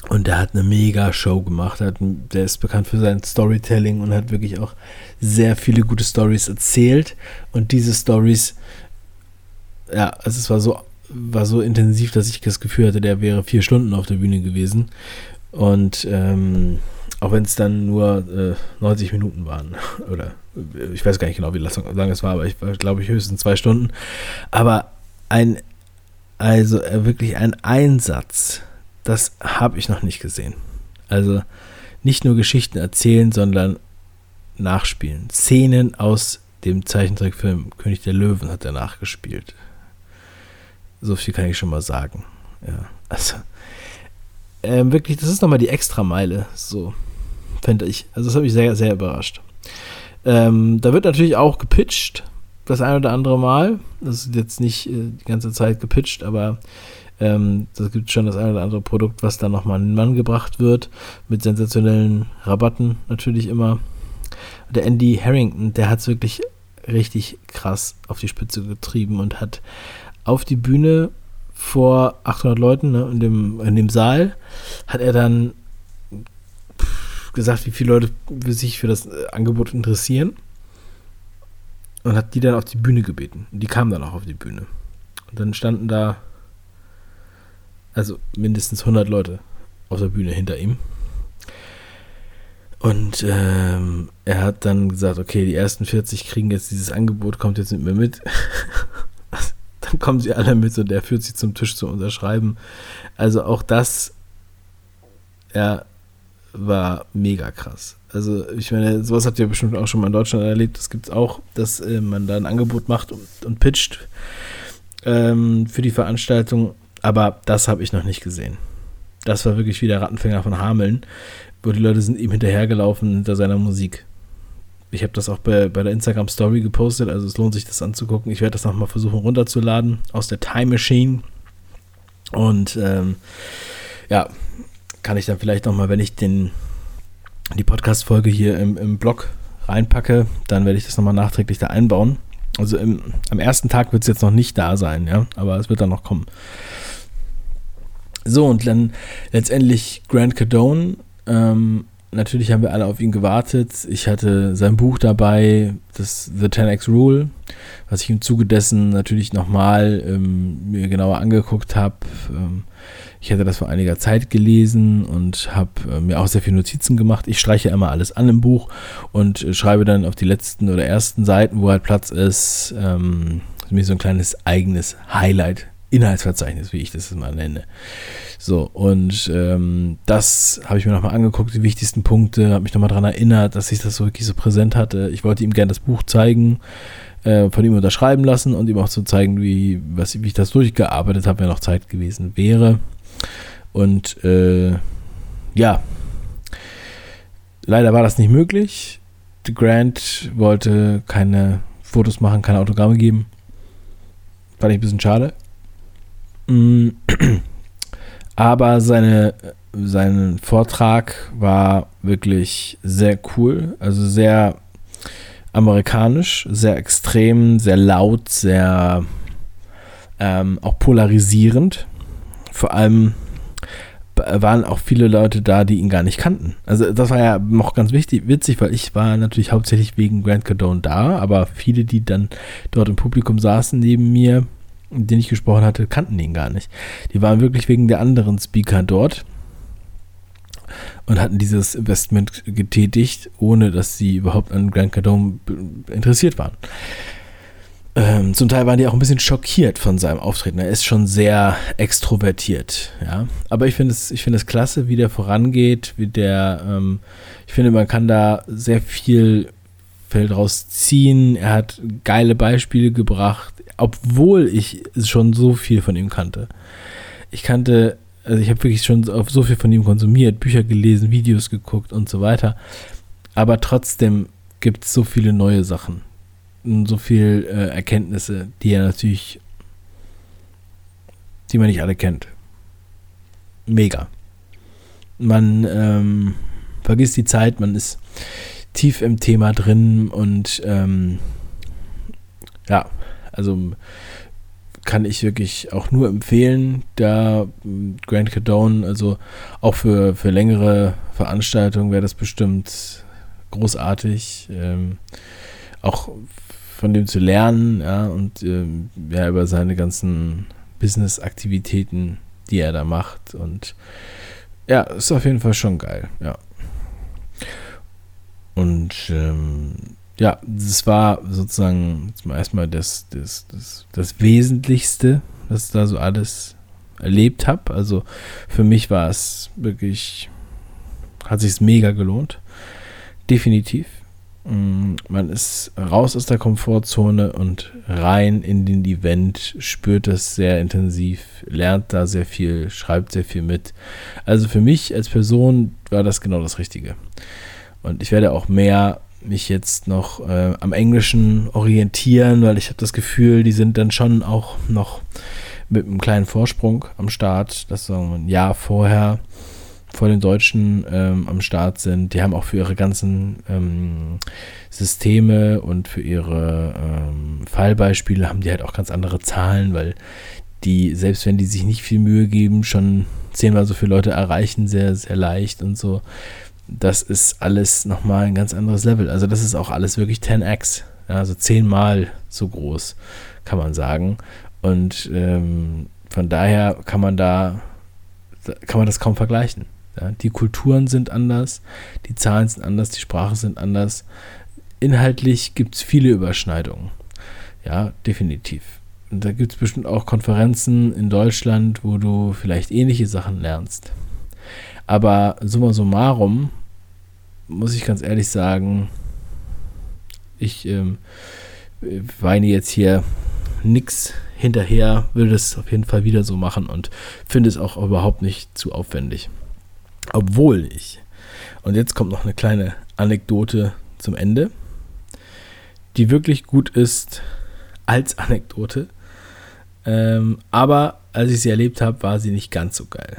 Und 0.08 0.28
der 0.28 0.38
hat 0.38 0.54
eine 0.54 0.64
mega 0.64 1.12
Show 1.14 1.42
gemacht. 1.42 1.84
Der 2.00 2.44
ist 2.44 2.58
bekannt 2.58 2.88
für 2.88 3.00
sein 3.00 3.22
Storytelling 3.22 4.02
und 4.02 4.14
hat 4.14 4.32
wirklich 4.32 4.60
auch 4.60 4.74
sehr 5.20 5.56
viele 5.56 5.82
gute 5.82 6.04
Stories 6.04 6.48
erzählt. 6.48 7.16
Und 7.52 7.72
diese 7.72 7.94
Stories, 7.94 8.56
ja, 9.94 10.10
also 10.10 10.40
es 10.40 10.50
war 10.50 10.62
so, 10.62 10.80
war 11.10 11.46
so 11.46 11.62
intensiv, 11.62 12.12
dass 12.12 12.30
ich 12.30 12.40
das 12.40 12.60
Gefühl 12.60 12.88
hatte, 12.88 13.02
der 13.02 13.22
wäre 13.22 13.44
vier 13.44 13.62
Stunden 13.62 13.94
auf 13.94 14.06
der 14.06 14.16
Bühne 14.16 14.42
gewesen. 14.42 14.90
Und 15.52 16.08
ähm, 16.10 16.80
auch 17.20 17.32
wenn 17.32 17.44
es 17.44 17.56
dann 17.56 17.86
nur 17.86 18.24
äh, 18.30 18.56
90 18.82 19.12
Minuten 19.12 19.46
waren. 19.46 19.76
Oder 20.12 20.36
äh, 20.56 20.94
ich 20.94 21.06
weiß 21.06 21.20
gar 21.20 21.28
nicht 21.28 21.38
genau, 21.38 21.54
wie 21.54 21.60
lange 21.60 22.12
es 22.12 22.24
war, 22.24 22.34
aber 22.34 22.46
ich 22.46 22.58
glaube 22.80 23.02
ich 23.04 23.10
höchstens 23.10 23.42
zwei 23.42 23.56
Stunden. 23.56 23.92
Aber 24.52 24.92
ein, 25.28 25.58
also 26.38 26.82
äh, 26.82 27.06
wirklich 27.06 27.36
ein 27.36 27.56
Einsatz, 27.64 28.62
das 29.04 29.34
habe 29.42 29.78
ich 29.78 29.90
noch 29.90 30.02
nicht 30.02 30.20
gesehen. 30.20 30.56
Also 31.08 31.42
nicht 32.04 32.24
nur 32.24 32.36
Geschichten 32.36 32.78
erzählen, 32.78 33.32
sondern 33.32 33.78
nachspielen. 34.58 35.30
Szenen 35.30 35.96
aus 35.96 36.40
dem 36.64 36.86
Zeichentrickfilm 36.86 37.72
König 37.78 38.02
der 38.02 38.14
Löwen 38.14 38.50
hat 38.50 38.66
er 38.66 38.72
nachgespielt. 38.72 39.56
So 41.02 41.16
viel 41.16 41.34
kann 41.34 41.46
ich 41.46 41.58
schon 41.58 41.70
mal 41.70 41.82
sagen. 41.82 42.26
Ja, 42.66 42.90
also 43.08 43.36
ähm, 44.64 44.92
wirklich, 44.92 45.18
das 45.18 45.30
ist 45.30 45.42
nochmal 45.42 45.60
die 45.60 45.70
Extrameile. 45.70 46.46
So 46.54 46.94
finde 47.62 47.86
ich. 47.86 48.06
Also 48.14 48.28
das 48.28 48.36
hat 48.36 48.44
mich 48.44 48.54
sehr, 48.54 48.76
sehr 48.76 48.94
überrascht. 48.94 49.42
Ähm, 50.26 50.82
da 50.82 50.94
wird 50.94 51.06
natürlich 51.06 51.36
auch 51.36 51.58
gepitcht, 51.58 52.24
das 52.66 52.82
ein 52.82 52.98
oder 52.98 53.12
andere 53.12 53.40
Mal. 53.40 53.80
Das 54.02 54.26
ist 54.26 54.36
jetzt 54.36 54.60
nicht 54.60 54.88
äh, 54.88 55.12
die 55.20 55.26
ganze 55.26 55.52
Zeit 55.52 55.80
gepitcht, 55.80 56.24
aber 56.24 56.58
ähm, 57.20 57.68
das 57.76 57.92
gibt 57.92 58.12
schon 58.12 58.26
das 58.26 58.36
ein 58.36 58.52
oder 58.52 58.62
andere 58.62 58.82
Produkt, 58.82 59.24
was 59.24 59.38
dann 59.38 59.52
nochmal 59.52 59.76
an 59.76 59.88
den 59.88 59.96
Mann 59.96 60.16
gebracht 60.16 60.60
wird, 60.60 60.90
mit 61.28 61.44
sensationellen 61.44 62.28
Rabatten 62.44 62.98
natürlich 63.08 63.48
immer. 63.48 63.80
Der 64.70 64.86
Andy 64.86 65.20
Harrington, 65.22 65.74
der 65.74 65.90
hat 65.90 66.00
es 66.00 66.08
wirklich 66.08 66.42
richtig 66.88 67.38
krass 67.48 67.96
auf 68.08 68.20
die 68.20 68.28
Spitze 68.28 68.64
getrieben 68.64 69.20
und 69.20 69.42
hat 69.42 69.62
auf 70.24 70.46
die 70.46 70.56
Bühne 70.56 71.10
vor 71.54 72.20
800 72.24 72.58
Leuten 72.58 72.92
ne, 72.92 73.10
in, 73.12 73.20
dem, 73.20 73.60
in 73.60 73.76
dem 73.76 73.90
Saal, 73.90 74.36
hat 74.88 75.02
er 75.02 75.12
dann 75.12 75.54
gesagt, 77.34 77.66
wie 77.66 77.72
viele 77.72 77.94
Leute 77.94 78.12
sich 78.48 78.80
für 78.80 78.88
das 78.88 79.06
äh, 79.06 79.28
Angebot 79.32 79.74
interessieren 79.74 80.36
und 82.04 82.16
hat 82.16 82.36
die 82.36 82.40
dann 82.40 82.56
auf 82.56 82.66
die 82.66 82.78
Bühne 82.78 83.02
gebeten. 83.02 83.48
Und 83.52 83.62
die 83.62 83.68
kamen 83.68 83.92
dann 83.92 84.04
auch 84.04 84.14
auf 84.14 84.26
die 84.26 84.34
Bühne. 84.34 84.66
Und 85.30 85.40
dann 85.40 85.54
standen 85.54 85.88
da 85.88 86.18
also 87.94 88.20
mindestens 88.38 88.82
100 88.82 89.10
Leute 89.10 89.40
auf 89.90 90.00
der 90.00 90.08
Bühne 90.08 90.32
hinter 90.32 90.58
ihm. 90.58 90.78
Und 92.80 93.26
ähm, 93.28 94.10
er 94.24 94.42
hat 94.42 94.64
dann 94.66 94.90
gesagt, 94.90 95.20
okay, 95.20 95.46
die 95.46 95.56
ersten 95.56 95.86
40 95.86 96.26
kriegen 96.28 96.50
jetzt 96.50 96.72
dieses 96.72 96.92
Angebot, 96.92 97.38
kommt 97.38 97.58
jetzt 97.58 97.74
mit 97.74 97.82
mir 97.82 97.94
mit. 97.94 98.22
dann 99.82 100.00
kommen 100.00 100.22
sie 100.22 100.34
alle 100.34 100.56
mit 100.56 100.78
und 100.78 100.92
er 100.92 101.02
führt 101.02 101.24
sie 101.24 101.34
zum 101.34 101.54
Tisch 101.54 101.76
zu 101.76 101.88
unterschreiben. 101.88 102.58
Also 103.18 103.44
auch 103.44 103.64
das, 103.64 104.14
ja, 105.54 105.84
war 106.54 107.06
mega 107.14 107.52
krass. 107.52 107.98
Also 108.12 108.50
ich 108.52 108.72
meine, 108.72 109.04
sowas 109.04 109.26
habt 109.26 109.38
ihr 109.40 109.48
bestimmt 109.48 109.76
auch 109.78 109.88
schon 109.88 110.02
mal 110.02 110.08
in 110.08 110.14
Deutschland 110.14 110.46
erlebt. 110.46 110.78
Das 110.78 110.90
gibt 110.90 111.08
es 111.08 111.12
auch, 111.12 111.42
dass 111.54 111.80
äh, 111.80 112.02
man 112.02 112.28
da 112.28 112.38
ein 112.38 112.46
Angebot 112.46 112.90
macht 112.90 113.12
und, 113.12 113.28
und 113.46 113.60
pitcht 113.60 114.08
ähm, 115.06 115.68
für 115.68 115.82
die 115.82 115.92
Veranstaltung. 115.92 116.74
Aber 117.02 117.40
das 117.46 117.68
habe 117.68 117.84
ich 117.84 117.94
noch 117.94 118.04
nicht 118.04 118.22
gesehen. 118.22 118.58
Das 119.26 119.46
war 119.46 119.58
wirklich 119.58 119.82
wie 119.82 119.88
der 119.88 120.02
Rattenfänger 120.02 120.44
von 120.44 120.58
Hameln, 120.58 121.06
wo 121.62 121.72
die 121.72 121.80
Leute 121.80 122.02
sind 122.02 122.20
ihm 122.20 122.32
hinterhergelaufen 122.32 123.14
hinter 123.16 123.36
seiner 123.36 123.58
Musik. 123.58 124.06
Ich 124.92 125.04
habe 125.04 125.14
das 125.14 125.30
auch 125.30 125.38
bei, 125.38 125.70
bei 125.70 125.84
der 125.84 125.94
Instagram 125.94 126.30
Story 126.30 126.62
gepostet, 126.62 127.10
also 127.10 127.28
es 127.28 127.38
lohnt 127.38 127.54
sich 127.54 127.66
das 127.66 127.82
anzugucken. 127.82 128.32
Ich 128.32 128.42
werde 128.42 128.54
das 128.54 128.66
nochmal 128.66 128.88
versuchen 128.88 129.20
runterzuladen 129.20 130.00
aus 130.14 130.28
der 130.28 130.40
Time 130.40 130.72
Machine. 130.72 131.20
Und 132.32 132.78
ähm, 132.82 133.16
ja, 134.10 134.30
kann 135.04 135.18
ich 135.18 135.26
dann 135.26 135.40
vielleicht 135.40 135.66
nochmal, 135.66 135.90
wenn 135.90 136.00
ich 136.00 136.16
den, 136.16 136.52
die 137.56 137.64
Podcast-Folge 137.64 138.30
hier 138.30 138.60
im, 138.60 138.78
im 138.78 138.98
Blog 138.98 139.30
reinpacke, 139.68 140.26
dann 140.48 140.66
werde 140.66 140.78
ich 140.78 140.86
das 140.86 140.98
nochmal 140.98 141.14
nachträglich 141.14 141.58
da 141.58 141.68
einbauen. 141.68 142.18
Also 142.58 142.78
im, 142.78 143.02
am 143.30 143.40
ersten 143.40 143.70
Tag 143.70 143.94
wird 143.94 144.04
es 144.04 144.08
jetzt 144.08 144.22
noch 144.22 144.32
nicht 144.32 144.58
da 144.58 144.76
sein, 144.76 145.08
ja, 145.08 145.28
aber 145.36 145.58
es 145.58 145.70
wird 145.70 145.82
dann 145.82 145.90
noch 145.90 146.04
kommen. 146.04 146.26
So, 148.26 148.46
und 148.48 148.68
dann 148.68 148.94
letztendlich 149.32 150.04
Grant 150.08 150.36
Cardone. 150.36 150.98
Ähm, 151.26 151.86
natürlich 152.12 152.52
haben 152.52 152.62
wir 152.62 152.74
alle 152.74 152.86
auf 152.86 153.00
ihn 153.00 153.12
gewartet. 153.12 153.88
Ich 153.90 154.08
hatte 154.08 154.56
sein 154.56 154.78
Buch 154.78 154.98
dabei, 154.98 155.76
das 155.96 156.26
The 156.26 156.48
10x 156.48 156.90
Rule, 156.90 157.30
was 157.90 158.02
ich 158.02 158.10
im 158.10 158.22
Zuge 158.22 158.46
dessen 158.46 158.90
natürlich 158.90 159.34
nochmal 159.34 160.04
ähm, 160.06 160.72
mir 160.72 160.88
genauer 160.88 161.18
angeguckt 161.18 161.76
habe. 161.76 161.96
Ähm, 162.30 162.64
ich 163.22 163.32
hatte 163.32 163.44
das 163.44 163.58
vor 163.58 163.70
einiger 163.70 163.98
Zeit 163.98 164.30
gelesen 164.30 165.04
und 165.04 165.56
habe 165.56 165.72
äh, 165.92 166.00
mir 166.00 166.20
auch 166.20 166.28
sehr 166.28 166.42
viele 166.42 166.56
Notizen 166.56 166.96
gemacht. 166.96 167.28
Ich 167.28 167.40
streiche 167.40 167.70
immer 167.70 167.92
alles 167.92 168.12
an 168.12 168.30
im 168.30 168.42
Buch 168.42 168.70
und 169.12 169.44
äh, 169.44 169.54
schreibe 169.54 169.86
dann 169.86 170.06
auf 170.06 170.16
die 170.16 170.26
letzten 170.26 170.70
oder 170.70 170.86
ersten 170.86 171.26
Seiten, 171.26 171.62
wo 171.62 171.70
halt 171.70 171.84
Platz 171.84 172.12
ist, 172.12 172.74
ähm, 172.78 173.42
mir 173.70 173.84
so 173.84 173.92
ein 173.92 174.00
kleines 174.00 174.46
eigenes 174.46 174.98
Highlight 175.14 175.68
Inhaltsverzeichnis, 175.92 176.72
wie 176.72 176.78
ich 176.78 176.92
das 176.92 177.14
mal 177.16 177.34
nenne. 177.34 177.64
So, 178.38 178.70
und 178.74 179.30
ähm, 179.34 179.98
das 180.06 180.62
habe 180.66 180.78
ich 180.78 180.86
mir 180.86 180.92
nochmal 180.92 181.16
angeguckt, 181.16 181.54
die 181.54 181.64
wichtigsten 181.64 182.04
Punkte, 182.04 182.52
habe 182.52 182.64
mich 182.64 182.74
nochmal 182.74 182.90
daran 182.90 183.06
erinnert, 183.06 183.56
dass 183.56 183.72
ich 183.72 183.80
das 183.80 183.96
so 183.96 184.06
wirklich 184.06 184.28
so 184.28 184.34
präsent 184.34 184.76
hatte. 184.76 185.10
Ich 185.10 185.24
wollte 185.24 185.44
ihm 185.44 185.52
gerne 185.52 185.70
das 185.70 185.80
Buch 185.80 186.04
zeigen, 186.04 186.60
äh, 187.24 187.50
von 187.50 187.66
ihm 187.66 187.76
unterschreiben 187.76 188.24
lassen 188.24 188.54
und 188.54 188.70
ihm 188.70 188.78
auch 188.78 188.90
zu 188.90 189.02
so 189.02 189.06
zeigen, 189.06 189.42
wie, 189.42 189.82
was, 189.96 190.22
wie 190.22 190.28
ich 190.28 190.34
das 190.34 190.52
durchgearbeitet 190.52 191.26
habe, 191.26 191.40
wenn 191.40 191.48
noch 191.48 191.60
Zeit 191.60 191.90
gewesen 191.90 192.34
wäre. 192.36 192.80
Und 193.74 194.24
äh, 194.24 194.74
ja, 195.56 195.82
leider 197.66 197.94
war 197.94 198.04
das 198.04 198.18
nicht 198.18 198.30
möglich. 198.30 199.00
The 199.46 199.54
Grant 199.54 200.32
wollte 200.36 201.02
keine 201.08 201.62
Fotos 201.82 202.22
machen, 202.22 202.44
keine 202.44 202.60
Autogramme 202.60 202.98
geben. 202.98 203.26
Fand 204.60 204.72
ich 204.72 204.78
ein 204.78 204.82
bisschen 204.82 205.00
schade. 205.00 205.34
Mm. 206.50 206.90
Aber 208.36 208.80
seine, 208.80 209.34
sein 209.74 210.40
Vortrag 210.42 211.30
war 211.38 211.88
wirklich 212.02 212.78
sehr 212.84 213.20
cool, 213.36 213.76
also 213.80 214.08
sehr 214.08 214.56
amerikanisch, 215.52 216.48
sehr 216.50 216.78
extrem, 216.78 217.60
sehr 217.60 217.76
laut, 217.76 218.30
sehr 218.30 219.04
ähm, 220.20 220.60
auch 220.62 220.80
polarisierend. 220.80 221.86
Vor 222.54 222.74
allem 222.74 223.14
waren 224.16 224.64
auch 224.64 224.80
viele 224.80 225.08
Leute 225.08 225.42
da, 225.42 225.64
die 225.64 225.76
ihn 225.76 225.90
gar 225.90 226.04
nicht 226.04 226.18
kannten. 226.18 226.56
Also 226.66 226.92
das 226.92 227.10
war 227.10 227.20
ja 227.20 227.40
noch 227.40 227.74
ganz 227.74 227.92
wichtig, 227.92 228.28
witzig, 228.28 228.60
weil 228.62 228.74
ich 228.74 228.96
war 228.96 229.18
natürlich 229.18 229.52
hauptsächlich 229.52 229.98
wegen 229.98 230.24
Grant 230.24 230.46
Cardone 230.46 230.82
da, 230.82 231.20
aber 231.20 231.46
viele, 231.46 231.86
die 231.86 232.04
dann 232.04 232.30
dort 232.72 232.90
im 232.90 232.96
Publikum 232.96 233.40
saßen 233.40 233.80
neben 233.80 234.12
mir, 234.12 234.46
den 234.90 235.20
ich 235.20 235.30
gesprochen 235.30 235.64
hatte, 235.64 235.88
kannten 235.88 236.18
ihn 236.20 236.34
gar 236.34 236.50
nicht. 236.50 236.72
Die 237.14 237.22
waren 237.22 237.42
wirklich 237.42 237.68
wegen 237.70 237.88
der 237.88 238.00
anderen 238.00 238.40
Speaker 238.40 238.84
dort 238.84 239.26
und 241.06 241.20
hatten 241.20 241.38
dieses 241.38 241.76
Investment 241.76 242.44
getätigt, 242.46 243.30
ohne 243.40 243.72
dass 243.72 243.98
sie 243.98 244.16
überhaupt 244.16 244.52
an 244.52 244.72
Grand 244.72 244.92
Cardone 244.92 245.40
interessiert 245.92 246.38
waren. 246.38 246.52
Ähm, 247.96 248.34
zum 248.34 248.48
Teil 248.48 248.66
waren 248.66 248.78
die 248.78 248.88
auch 248.88 248.94
ein 248.94 249.00
bisschen 249.00 249.20
schockiert 249.20 249.80
von 249.80 249.98
seinem 249.98 250.20
Auftreten. 250.20 250.60
Er 250.60 250.70
ist 250.70 250.86
schon 250.86 251.08
sehr 251.08 251.58
extrovertiert, 251.78 252.92
ja. 253.04 253.28
Aber 253.50 253.68
ich 253.68 253.76
finde 253.76 253.94
es, 253.94 254.12
ich 254.12 254.26
es 254.26 254.46
klasse, 254.46 254.88
wie 254.88 254.96
der 254.96 255.10
vorangeht, 255.10 255.96
wie 255.98 256.08
der, 256.08 256.62
ähm, 256.66 257.00
ich 257.48 257.54
finde, 257.54 257.72
man 257.72 257.88
kann 257.88 258.08
da 258.08 258.44
sehr 258.48 258.82
viel 258.82 259.50
Feld 260.10 260.32
rausziehen. 260.32 261.36
Er 261.36 261.54
hat 261.54 261.82
geile 262.04 262.36
Beispiele 262.36 262.92
gebracht 262.92 263.54
obwohl 263.82 264.50
ich 264.50 264.84
schon 265.06 265.32
so 265.32 265.54
viel 265.54 265.82
von 265.82 265.96
ihm 265.96 266.10
kannte. 266.10 266.50
Ich 267.32 267.44
kannte, 267.44 267.98
also 268.26 268.42
ich 268.42 268.50
habe 268.50 268.62
wirklich 268.62 268.84
schon 268.84 269.04
so 269.04 269.44
viel 269.44 269.56
von 269.56 269.72
ihm 269.72 269.86
konsumiert, 269.86 270.42
Bücher 270.42 270.64
gelesen, 270.64 271.12
Videos 271.12 271.50
geguckt 271.50 271.94
und 271.94 272.10
so 272.10 272.20
weiter. 272.20 272.58
Aber 273.36 273.62
trotzdem 273.62 274.28
gibt 274.60 274.84
es 274.84 274.94
so 274.94 275.06
viele 275.06 275.32
neue 275.32 275.64
Sachen 275.64 276.02
so 276.86 276.98
viele 276.98 277.46
äh, 277.48 277.70
Erkenntnisse, 277.70 278.50
die 278.62 278.74
er 278.74 278.84
natürlich, 278.84 279.40
die 281.52 281.58
man 281.58 281.68
nicht 281.68 281.82
alle 281.82 281.96
kennt. 281.96 282.28
Mega. 283.66 284.08
Man 285.18 285.66
ähm, 285.66 286.36
vergisst 286.84 287.18
die 287.18 287.24
Zeit, 287.24 287.60
man 287.60 287.76
ist 287.76 287.98
tief 288.74 289.02
im 289.02 289.20
Thema 289.20 289.54
drin 289.54 290.10
und 290.10 290.62
ähm, 290.66 291.20
ja, 292.68 292.86
also 293.32 293.74
kann 294.86 295.06
ich 295.06 295.24
wirklich 295.24 295.74
auch 295.74 295.92
nur 295.92 296.08
empfehlen, 296.08 296.84
da 296.96 297.46
Grand 298.08 298.32
Cadone, 298.32 298.88
also 298.88 299.18
auch 299.62 299.76
für, 299.76 300.16
für 300.16 300.32
längere 300.32 300.96
Veranstaltungen 301.14 301.92
wäre 301.92 302.02
das 302.02 302.14
bestimmt 302.14 303.04
großartig, 303.52 304.50
ähm, 304.52 304.98
auch 305.82 306.10
von 306.78 306.94
dem 306.94 307.08
zu 307.08 307.20
lernen, 307.20 307.82
ja, 307.82 308.08
und 308.08 308.42
ähm, 308.42 308.90
ja, 309.10 309.28
über 309.28 309.48
seine 309.48 309.76
ganzen 309.76 310.48
Business-Aktivitäten, 310.80 312.18
die 312.50 312.60
er 312.60 312.72
da 312.72 312.84
macht 312.84 313.36
und 313.36 313.76
ja, 314.68 314.82
ist 314.84 315.12
auf 315.12 315.26
jeden 315.26 315.40
Fall 315.40 315.54
schon 315.54 315.78
geil, 315.78 316.10
ja. 316.20 316.38
Und 318.56 319.10
ähm, 319.10 319.76
ja, 320.20 320.40
das 320.46 320.86
war 320.86 321.22
sozusagen 321.30 322.14
erstmal 322.30 322.68
das, 322.68 323.08
das, 323.10 323.48
das, 323.48 323.86
das 323.92 324.20
Wesentlichste, 324.20 325.22
was 325.48 325.68
ich 325.68 325.72
da 325.72 325.88
so 325.88 325.98
alles 325.98 326.56
erlebt 327.00 327.48
habe. 327.48 327.74
Also 327.74 328.04
für 328.48 328.64
mich 328.64 328.90
war 328.92 329.10
es 329.10 329.50
wirklich, 329.56 330.30
hat 331.26 331.40
sich 331.40 331.62
mega 331.62 331.92
gelohnt. 331.92 332.40
Definitiv. 333.30 333.86
Mm, 334.44 334.96
man 335.08 335.30
ist 335.30 335.72
raus 335.78 336.16
aus 336.16 336.26
der 336.26 336.38
Komfortzone 336.38 337.34
und 337.34 337.72
rein 337.88 338.42
in 338.42 338.66
den 338.66 338.84
Event, 338.84 339.56
spürt 339.60 340.08
das 340.08 340.36
sehr 340.36 340.60
intensiv, 340.60 341.46
lernt 341.46 341.94
da 341.94 342.08
sehr 342.08 342.26
viel, 342.26 342.70
schreibt 342.70 343.12
sehr 343.12 343.26
viel 343.26 343.42
mit. 343.42 343.74
Also 344.26 344.48
für 344.48 344.62
mich 344.62 344.94
als 344.94 345.10
Person 345.10 345.76
war 345.90 346.04
das 346.04 346.20
genau 346.20 346.42
das 346.42 346.58
Richtige. 346.58 346.96
Und 347.82 348.02
ich 348.02 348.12
werde 348.12 348.32
auch 348.32 348.48
mehr 348.48 349.02
mich 349.22 349.50
jetzt 349.50 349.88
noch 349.88 350.28
äh, 350.28 350.54
am 350.60 350.74
Englischen 350.74 351.50
orientieren, 351.50 352.42
weil 352.42 352.58
ich 352.58 352.68
habe 352.68 352.78
das 352.78 352.94
Gefühl, 352.94 353.44
die 353.44 353.52
sind 353.52 353.78
dann 353.78 353.92
schon 353.92 354.24
auch 354.24 354.58
noch 354.68 355.02
mit 355.70 355.86
einem 355.86 356.00
kleinen 356.00 356.26
Vorsprung 356.26 356.86
am 356.98 357.10
Start, 357.10 357.70
dass 357.70 357.86
so 357.86 357.96
ein 357.96 358.28
Jahr 358.28 358.54
vorher 358.56 359.20
vor 359.94 360.08
den 360.08 360.20
Deutschen 360.20 360.86
ähm, 360.90 361.28
am 361.28 361.42
Start 361.42 361.80
sind. 361.80 362.14
Die 362.14 362.22
haben 362.22 362.34
auch 362.34 362.44
für 362.44 362.58
ihre 362.58 362.76
ganzen 362.76 363.38
ähm, 363.50 364.20
Systeme 364.70 365.62
und 365.62 365.88
für 365.88 366.02
ihre 366.02 366.76
ähm, 366.78 367.42
Fallbeispiele 367.50 368.30
haben 368.30 368.42
die 368.42 368.52
halt 368.52 368.62
auch 368.62 368.74
ganz 368.74 368.92
andere 368.92 369.20
Zahlen, 369.20 369.74
weil 369.74 369.96
die, 370.64 370.94
selbst 370.96 371.26
wenn 371.26 371.38
die 371.38 371.46
sich 371.46 371.64
nicht 371.64 371.82
viel 371.82 372.00
Mühe 372.00 372.28
geben, 372.28 372.64
schon 372.64 373.06
zehnmal 373.32 373.66
so 373.66 373.74
viele 373.74 373.96
Leute 373.96 374.12
erreichen, 374.12 374.68
sehr, 374.68 374.96
sehr 374.96 375.16
leicht 375.16 375.64
und 375.64 375.78
so 375.78 376.02
das 376.78 377.02
ist 377.02 377.42
alles 377.42 377.86
nochmal 377.86 378.26
ein 378.26 378.36
ganz 378.36 378.54
anderes 378.54 378.84
Level. 378.86 379.10
Also 379.10 379.28
das 379.28 379.44
ist 379.44 379.56
auch 379.56 379.70
alles 379.70 379.98
wirklich 379.98 380.20
10x, 380.20 380.84
also 381.08 381.34
zehnmal 381.34 382.12
so 382.28 382.48
groß, 382.48 382.96
kann 383.46 383.58
man 383.58 383.74
sagen. 383.74 384.18
Und 384.62 385.10
ähm, 385.14 385.88
von 386.10 386.30
daher 386.30 386.78
kann 386.86 387.02
man 387.02 387.18
da, 387.18 387.62
kann 388.68 388.80
man 388.80 388.86
das 388.86 389.00
kaum 389.00 389.16
vergleichen. 389.16 389.66
Ja, 390.00 390.12
die 390.12 390.30
Kulturen 390.30 390.88
sind 390.88 391.10
anders, 391.10 391.62
die 392.08 392.16
Zahlen 392.16 392.48
sind 392.48 392.64
anders, 392.64 392.90
die 392.90 393.00
Sprachen 393.00 393.36
sind 393.36 393.58
anders. 393.58 394.06
Inhaltlich 394.80 395.56
gibt 395.56 395.76
es 395.76 395.82
viele 395.82 396.10
Überschneidungen. 396.10 396.92
Ja, 397.66 397.94
definitiv. 398.06 398.64
Und 399.12 399.26
da 399.26 399.32
gibt 399.32 399.54
es 399.54 399.58
bestimmt 399.58 399.88
auch 399.88 400.06
Konferenzen 400.06 400.94
in 400.94 401.10
Deutschland, 401.10 401.84
wo 401.84 401.98
du 401.98 402.34
vielleicht 402.34 402.72
ähnliche 402.72 403.08
Sachen 403.08 403.42
lernst. 403.42 403.92
Aber 404.88 405.36
summa 405.42 405.74
summarum 405.74 406.52
muss 407.50 407.76
ich 407.76 407.84
ganz 407.84 408.02
ehrlich 408.02 408.30
sagen, 408.30 408.90
ich 410.38 410.66
ähm, 410.66 410.98
weine 412.20 412.48
jetzt 412.48 412.70
hier 412.70 413.04
nichts 413.64 414.14
hinterher, 414.38 415.10
will 415.14 415.30
das 415.30 415.58
auf 415.58 415.72
jeden 415.72 415.84
Fall 415.84 416.06
wieder 416.06 416.24
so 416.24 416.38
machen 416.38 416.68
und 416.68 416.90
finde 417.28 417.50
es 417.50 417.58
auch 417.58 417.76
überhaupt 417.76 418.22
nicht 418.22 418.58
zu 418.58 418.72
aufwendig. 418.72 419.30
Obwohl 420.14 420.66
ich, 420.74 421.02
und 421.64 421.76
jetzt 421.76 421.94
kommt 421.94 422.12
noch 422.12 422.24
eine 422.24 422.34
kleine 422.34 422.76
Anekdote 422.96 423.74
zum 423.98 424.16
Ende, 424.16 424.50
die 425.98 426.10
wirklich 426.10 426.46
gut 426.46 426.70
ist 426.70 427.22
als 427.86 428.18
Anekdote. 428.18 428.88
Ähm, 429.86 430.40
aber 430.52 431.02
als 431.12 431.32
ich 431.32 431.42
sie 431.42 431.50
erlebt 431.50 431.82
habe, 431.82 432.02
war 432.04 432.20
sie 432.20 432.32
nicht 432.32 432.52
ganz 432.52 432.78
so 432.78 432.86
geil. 432.86 433.18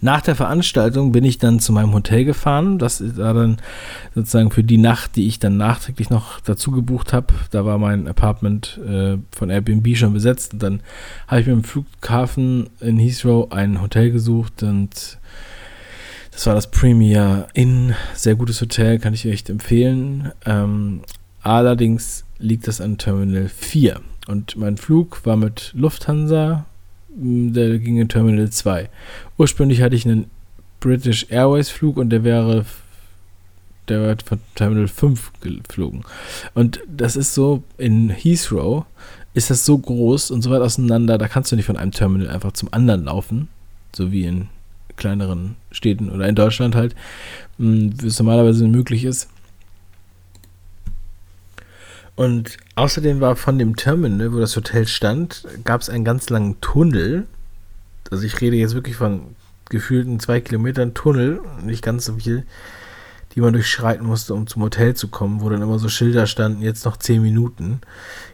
Nach 0.00 0.20
der 0.20 0.34
Veranstaltung 0.34 1.12
bin 1.12 1.24
ich 1.24 1.38
dann 1.38 1.60
zu 1.60 1.72
meinem 1.72 1.92
Hotel 1.92 2.24
gefahren. 2.24 2.78
Das 2.78 3.16
war 3.16 3.34
dann 3.34 3.58
sozusagen 4.14 4.50
für 4.50 4.64
die 4.64 4.78
Nacht, 4.78 5.16
die 5.16 5.26
ich 5.26 5.38
dann 5.38 5.56
nachträglich 5.56 6.10
noch 6.10 6.40
dazu 6.40 6.70
gebucht 6.70 7.12
habe. 7.12 7.34
Da 7.50 7.64
war 7.64 7.78
mein 7.78 8.08
Apartment 8.08 8.80
äh, 8.86 9.18
von 9.30 9.50
Airbnb 9.50 9.96
schon 9.96 10.12
besetzt. 10.12 10.54
Und 10.54 10.62
dann 10.62 10.80
habe 11.26 11.40
ich 11.40 11.46
mir 11.46 11.52
im 11.52 11.64
Flughafen 11.64 12.70
in 12.80 12.98
Heathrow 12.98 13.50
ein 13.52 13.80
Hotel 13.80 14.10
gesucht 14.10 14.62
und 14.62 15.18
das 16.32 16.46
war 16.46 16.54
das 16.54 16.70
Premier 16.70 17.46
Inn. 17.52 17.94
Sehr 18.14 18.34
gutes 18.34 18.60
Hotel, 18.60 18.98
kann 18.98 19.14
ich 19.14 19.26
echt 19.26 19.50
empfehlen. 19.50 20.32
Ähm, 20.46 21.02
allerdings 21.42 22.24
liegt 22.38 22.66
das 22.66 22.80
an 22.80 22.98
Terminal 22.98 23.48
4. 23.48 24.00
Und 24.26 24.56
mein 24.56 24.78
Flug 24.78 25.24
war 25.26 25.36
mit 25.36 25.72
Lufthansa, 25.74 26.64
der 27.14 27.78
ging 27.78 27.98
in 27.98 28.08
Terminal 28.08 28.50
2. 28.50 28.88
Ursprünglich 29.38 29.82
hatte 29.82 29.96
ich 29.96 30.06
einen 30.06 30.30
British 30.80 31.26
Airways 31.30 31.68
Flug 31.68 31.96
und 31.96 32.10
der 32.10 32.24
wäre 32.24 32.64
der 33.88 34.00
wird 34.02 34.22
von 34.22 34.40
Terminal 34.54 34.88
5 34.88 35.32
geflogen. 35.40 36.04
Und 36.54 36.80
das 36.86 37.16
ist 37.16 37.34
so, 37.34 37.62
in 37.78 38.10
Heathrow 38.10 38.84
ist 39.34 39.50
das 39.50 39.64
so 39.64 39.78
groß 39.78 40.30
und 40.30 40.42
so 40.42 40.50
weit 40.50 40.62
auseinander, 40.62 41.18
da 41.18 41.28
kannst 41.28 41.52
du 41.52 41.56
nicht 41.56 41.66
von 41.66 41.76
einem 41.76 41.92
Terminal 41.92 42.28
einfach 42.28 42.52
zum 42.52 42.72
anderen 42.72 43.04
laufen, 43.04 43.48
so 43.94 44.12
wie 44.12 44.24
in 44.24 44.48
kleineren 44.96 45.56
Städten 45.70 46.10
oder 46.10 46.28
in 46.28 46.34
Deutschland 46.34 46.74
halt, 46.74 46.94
hm, 47.58 47.94
wie 48.00 48.06
es 48.06 48.18
normalerweise 48.18 48.68
möglich 48.68 49.04
ist. 49.04 49.28
Und 52.14 52.58
außerdem 52.74 53.20
war 53.20 53.36
von 53.36 53.58
dem 53.58 53.76
Terminal, 53.76 54.32
wo 54.32 54.38
das 54.38 54.56
Hotel 54.56 54.86
stand, 54.86 55.44
gab 55.64 55.80
es 55.80 55.88
einen 55.88 56.04
ganz 56.04 56.28
langen 56.30 56.60
Tunnel. 56.60 57.26
Also 58.10 58.24
ich 58.24 58.40
rede 58.40 58.56
jetzt 58.56 58.74
wirklich 58.74 58.96
von 58.96 59.34
gefühlten 59.70 60.20
zwei 60.20 60.40
Kilometern 60.40 60.92
Tunnel, 60.92 61.40
nicht 61.62 61.82
ganz 61.82 62.04
so 62.04 62.14
viel, 62.14 62.44
die 63.34 63.40
man 63.40 63.54
durchschreiten 63.54 64.06
musste, 64.06 64.34
um 64.34 64.46
zum 64.46 64.62
Hotel 64.62 64.94
zu 64.94 65.08
kommen, 65.08 65.40
wo 65.40 65.48
dann 65.48 65.62
immer 65.62 65.78
so 65.78 65.88
Schilder 65.88 66.26
standen, 66.26 66.60
jetzt 66.60 66.84
noch 66.84 66.98
zehn 66.98 67.22
Minuten, 67.22 67.80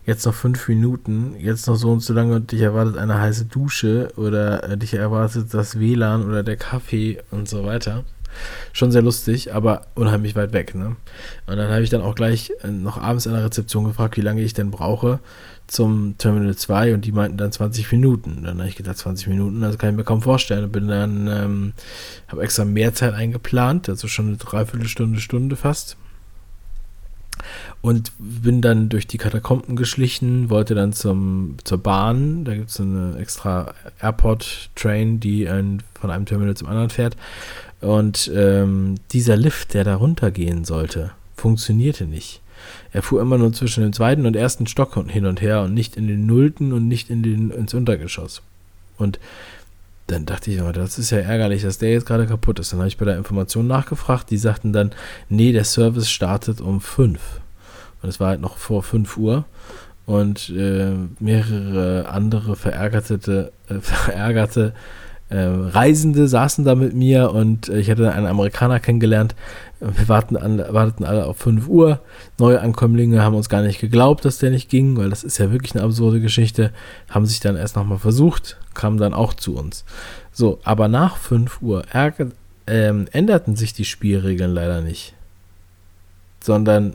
jetzt 0.05 0.27
noch 0.27 0.35
fünf 0.35 0.67
Minuten, 0.67 1.37
jetzt 1.39 1.69
noch 1.69 1.77
so 1.77 1.93
und 1.93 2.01
so 2.01 2.13
lange 2.13 2.35
und 2.35 2.51
dich 2.51 2.63
erwartet 2.63 2.97
eine 2.97 3.21
heiße 3.21 3.45
Dusche 3.45 4.13
oder 4.17 4.65
äh, 4.69 4.77
dich 4.77 4.95
erwartet 4.95 5.55
das 5.55 5.79
WLAN 5.79 6.27
oder 6.27 6.43
der 6.43 6.57
Kaffee 6.57 7.23
und 7.31 7.49
so 7.49 7.65
weiter. 7.65 8.05
Schon 8.73 8.93
sehr 8.93 9.03
lustig, 9.03 9.55
aber 9.55 9.83
unheimlich 9.95 10.37
weit 10.37 10.53
weg. 10.53 10.75
Ne? 10.75 10.97
Und 11.47 11.57
dann 11.57 11.71
habe 11.71 11.83
ich 11.83 11.91
dann 11.91 12.03
auch 12.03 12.15
gleich 12.15 12.53
äh, 12.63 12.69
noch 12.69 12.99
abends 12.99 13.27
an 13.27 13.35
der 13.35 13.45
Rezeption 13.45 13.85
gefragt, 13.85 14.17
wie 14.17 14.23
lange 14.23 14.43
ich 14.43 14.55
denn 14.55 14.71
brauche 14.71 15.21
zum 15.69 16.17
Terminal 16.19 16.57
2 16.57 16.95
und 16.95 17.05
die 17.05 17.13
meinten 17.13 17.37
dann 17.37 17.53
20 17.53 17.93
Minuten. 17.93 18.43
Dann 18.43 18.59
habe 18.59 18.69
ich 18.69 18.77
gedacht, 18.77 18.97
20 18.97 19.29
Minuten, 19.29 19.61
das 19.61 19.79
kann 19.79 19.91
ich 19.91 19.97
mir 19.97 20.05
kaum 20.05 20.23
vorstellen. 20.23 20.65
Und 20.65 20.73
bin 20.73 20.89
dann, 20.89 21.29
ähm, 21.29 21.73
habe 22.27 22.43
extra 22.43 22.65
mehr 22.65 22.95
Zeit 22.95 23.15
eingeplant, 23.15 23.89
also 23.89 24.09
schon 24.09 24.29
eine 24.29 24.37
Dreiviertelstunde, 24.37 25.21
Stunde 25.21 25.57
fast. 25.57 25.97
Und 27.81 28.13
bin 28.19 28.61
dann 28.61 28.89
durch 28.89 29.07
die 29.07 29.19
Katakomben 29.19 29.77
geschlichen, 29.77 30.51
wollte 30.51 30.75
dann 30.75 30.93
zum, 30.93 31.57
zur 31.63 31.79
Bahn. 31.79 32.45
Da 32.45 32.55
gibt 32.55 32.71
es 32.71 32.81
eine 32.81 33.17
extra 33.19 33.75
Airport-Train, 34.01 35.21
die 35.21 35.49
einen 35.49 35.83
von 36.01 36.11
einem 36.11 36.25
Terminal 36.25 36.57
zum 36.57 36.69
anderen 36.69 36.91
fährt. 36.91 37.17
Und 37.81 38.31
ähm, 38.35 38.97
dieser 39.13 39.37
Lift, 39.37 39.75
der 39.75 39.85
da 39.85 39.97
runtergehen 39.97 40.65
sollte, 40.65 41.13
funktionierte 41.37 42.05
nicht. 42.05 42.41
Er 42.93 43.03
fuhr 43.03 43.21
immer 43.21 43.39
nur 43.39 43.53
zwischen 43.53 43.83
dem 43.83 43.93
zweiten 43.93 44.27
und 44.27 44.35
ersten 44.35 44.67
Stock 44.67 44.95
hin 45.09 45.27
und 45.27 45.41
her 45.41 45.63
und 45.63 45.75
nicht 45.75 45.97
in 45.97 46.09
den 46.09 46.27
Nullten 46.27 46.73
und 46.73 46.89
nicht 46.89 47.11
in 47.11 47.23
den, 47.23 47.51
ins 47.51 47.75
Untergeschoss. 47.75 48.43
Und 48.97 49.21
dann 50.09 50.27
dachte 50.27 50.51
ich, 50.51 50.61
oh, 50.63 50.73
das 50.73 50.99
ist 50.99 51.11
ja 51.11 51.19
ärgerlich, 51.19 51.63
dass 51.63 51.79
der 51.79 51.93
jetzt 51.93 52.07
gerade 52.07 52.27
kaputt 52.27 52.59
ist. 52.59 52.73
Dann 52.73 52.81
habe 52.81 52.89
ich 52.89 52.97
bei 52.97 53.05
der 53.05 53.19
Information 53.19 53.67
nachgefragt. 53.67 54.31
Die 54.31 54.39
sagten 54.39 54.73
dann, 54.73 54.91
nee, 55.29 55.53
der 55.53 55.65
Service 55.65 56.11
startet 56.11 56.61
um 56.61 56.81
5. 56.81 57.21
Und 58.03 58.09
es 58.09 58.19
war 58.19 58.29
halt 58.29 58.41
noch 58.41 58.57
vor 58.57 58.83
5 58.83 59.17
Uhr. 59.19 59.45
Und 60.07 60.49
äh, 60.49 60.95
mehrere 61.21 62.09
andere 62.09 62.57
verärgerte, 62.57 63.53
äh, 63.69 63.81
verärgerte 63.81 64.69
äh, 64.69 64.73
Reisende 65.37 66.27
saßen 66.27 66.65
da 66.65 66.75
mit 66.75 66.95
mir 66.95 67.33
und 67.33 67.69
äh, 67.69 67.81
ich 67.81 67.91
hatte 67.91 68.13
einen 68.13 68.27
Amerikaner 68.27 68.81
kennengelernt. 68.81 69.35
Wir 69.81 70.09
warten 70.09 70.37
an, 70.37 70.59
warteten 70.71 71.05
alle 71.05 71.27
auf 71.27 71.37
5 71.37 71.69
Uhr. 71.69 72.01
Neue 72.39 72.61
Ankömmlinge 72.61 73.23
haben 73.23 73.37
uns 73.37 73.49
gar 73.49 73.63
nicht 73.63 73.79
geglaubt, 73.79 74.25
dass 74.25 74.39
der 74.39 74.51
nicht 74.51 74.71
ging, 74.71 74.97
weil 74.97 75.11
das 75.11 75.25
ist 75.25 75.39
ja 75.39 75.53
wirklich 75.53 75.75
eine 75.75 75.85
absurde 75.85 76.21
Geschichte. 76.21 76.73
Haben 77.11 77.27
sich 77.27 77.41
dann 77.41 77.57
erst 77.57 77.77
nochmal 77.77 77.99
versucht, 77.99 78.57
kamen 78.75 78.97
dann 78.97 79.15
auch 79.15 79.35
zu 79.35 79.55
uns. 79.55 79.85
So, 80.33 80.59
aber 80.65 80.89
nach 80.89 81.17
5 81.17 81.61
Uhr 81.61 81.85
ärger, 81.93 82.29
ähm, 82.67 83.07
änderten 83.13 83.55
sich 83.55 83.73
die 83.73 83.85
Spielregeln 83.85 84.53
leider 84.53 84.81
nicht. 84.81 85.15
Sondern 86.43 86.95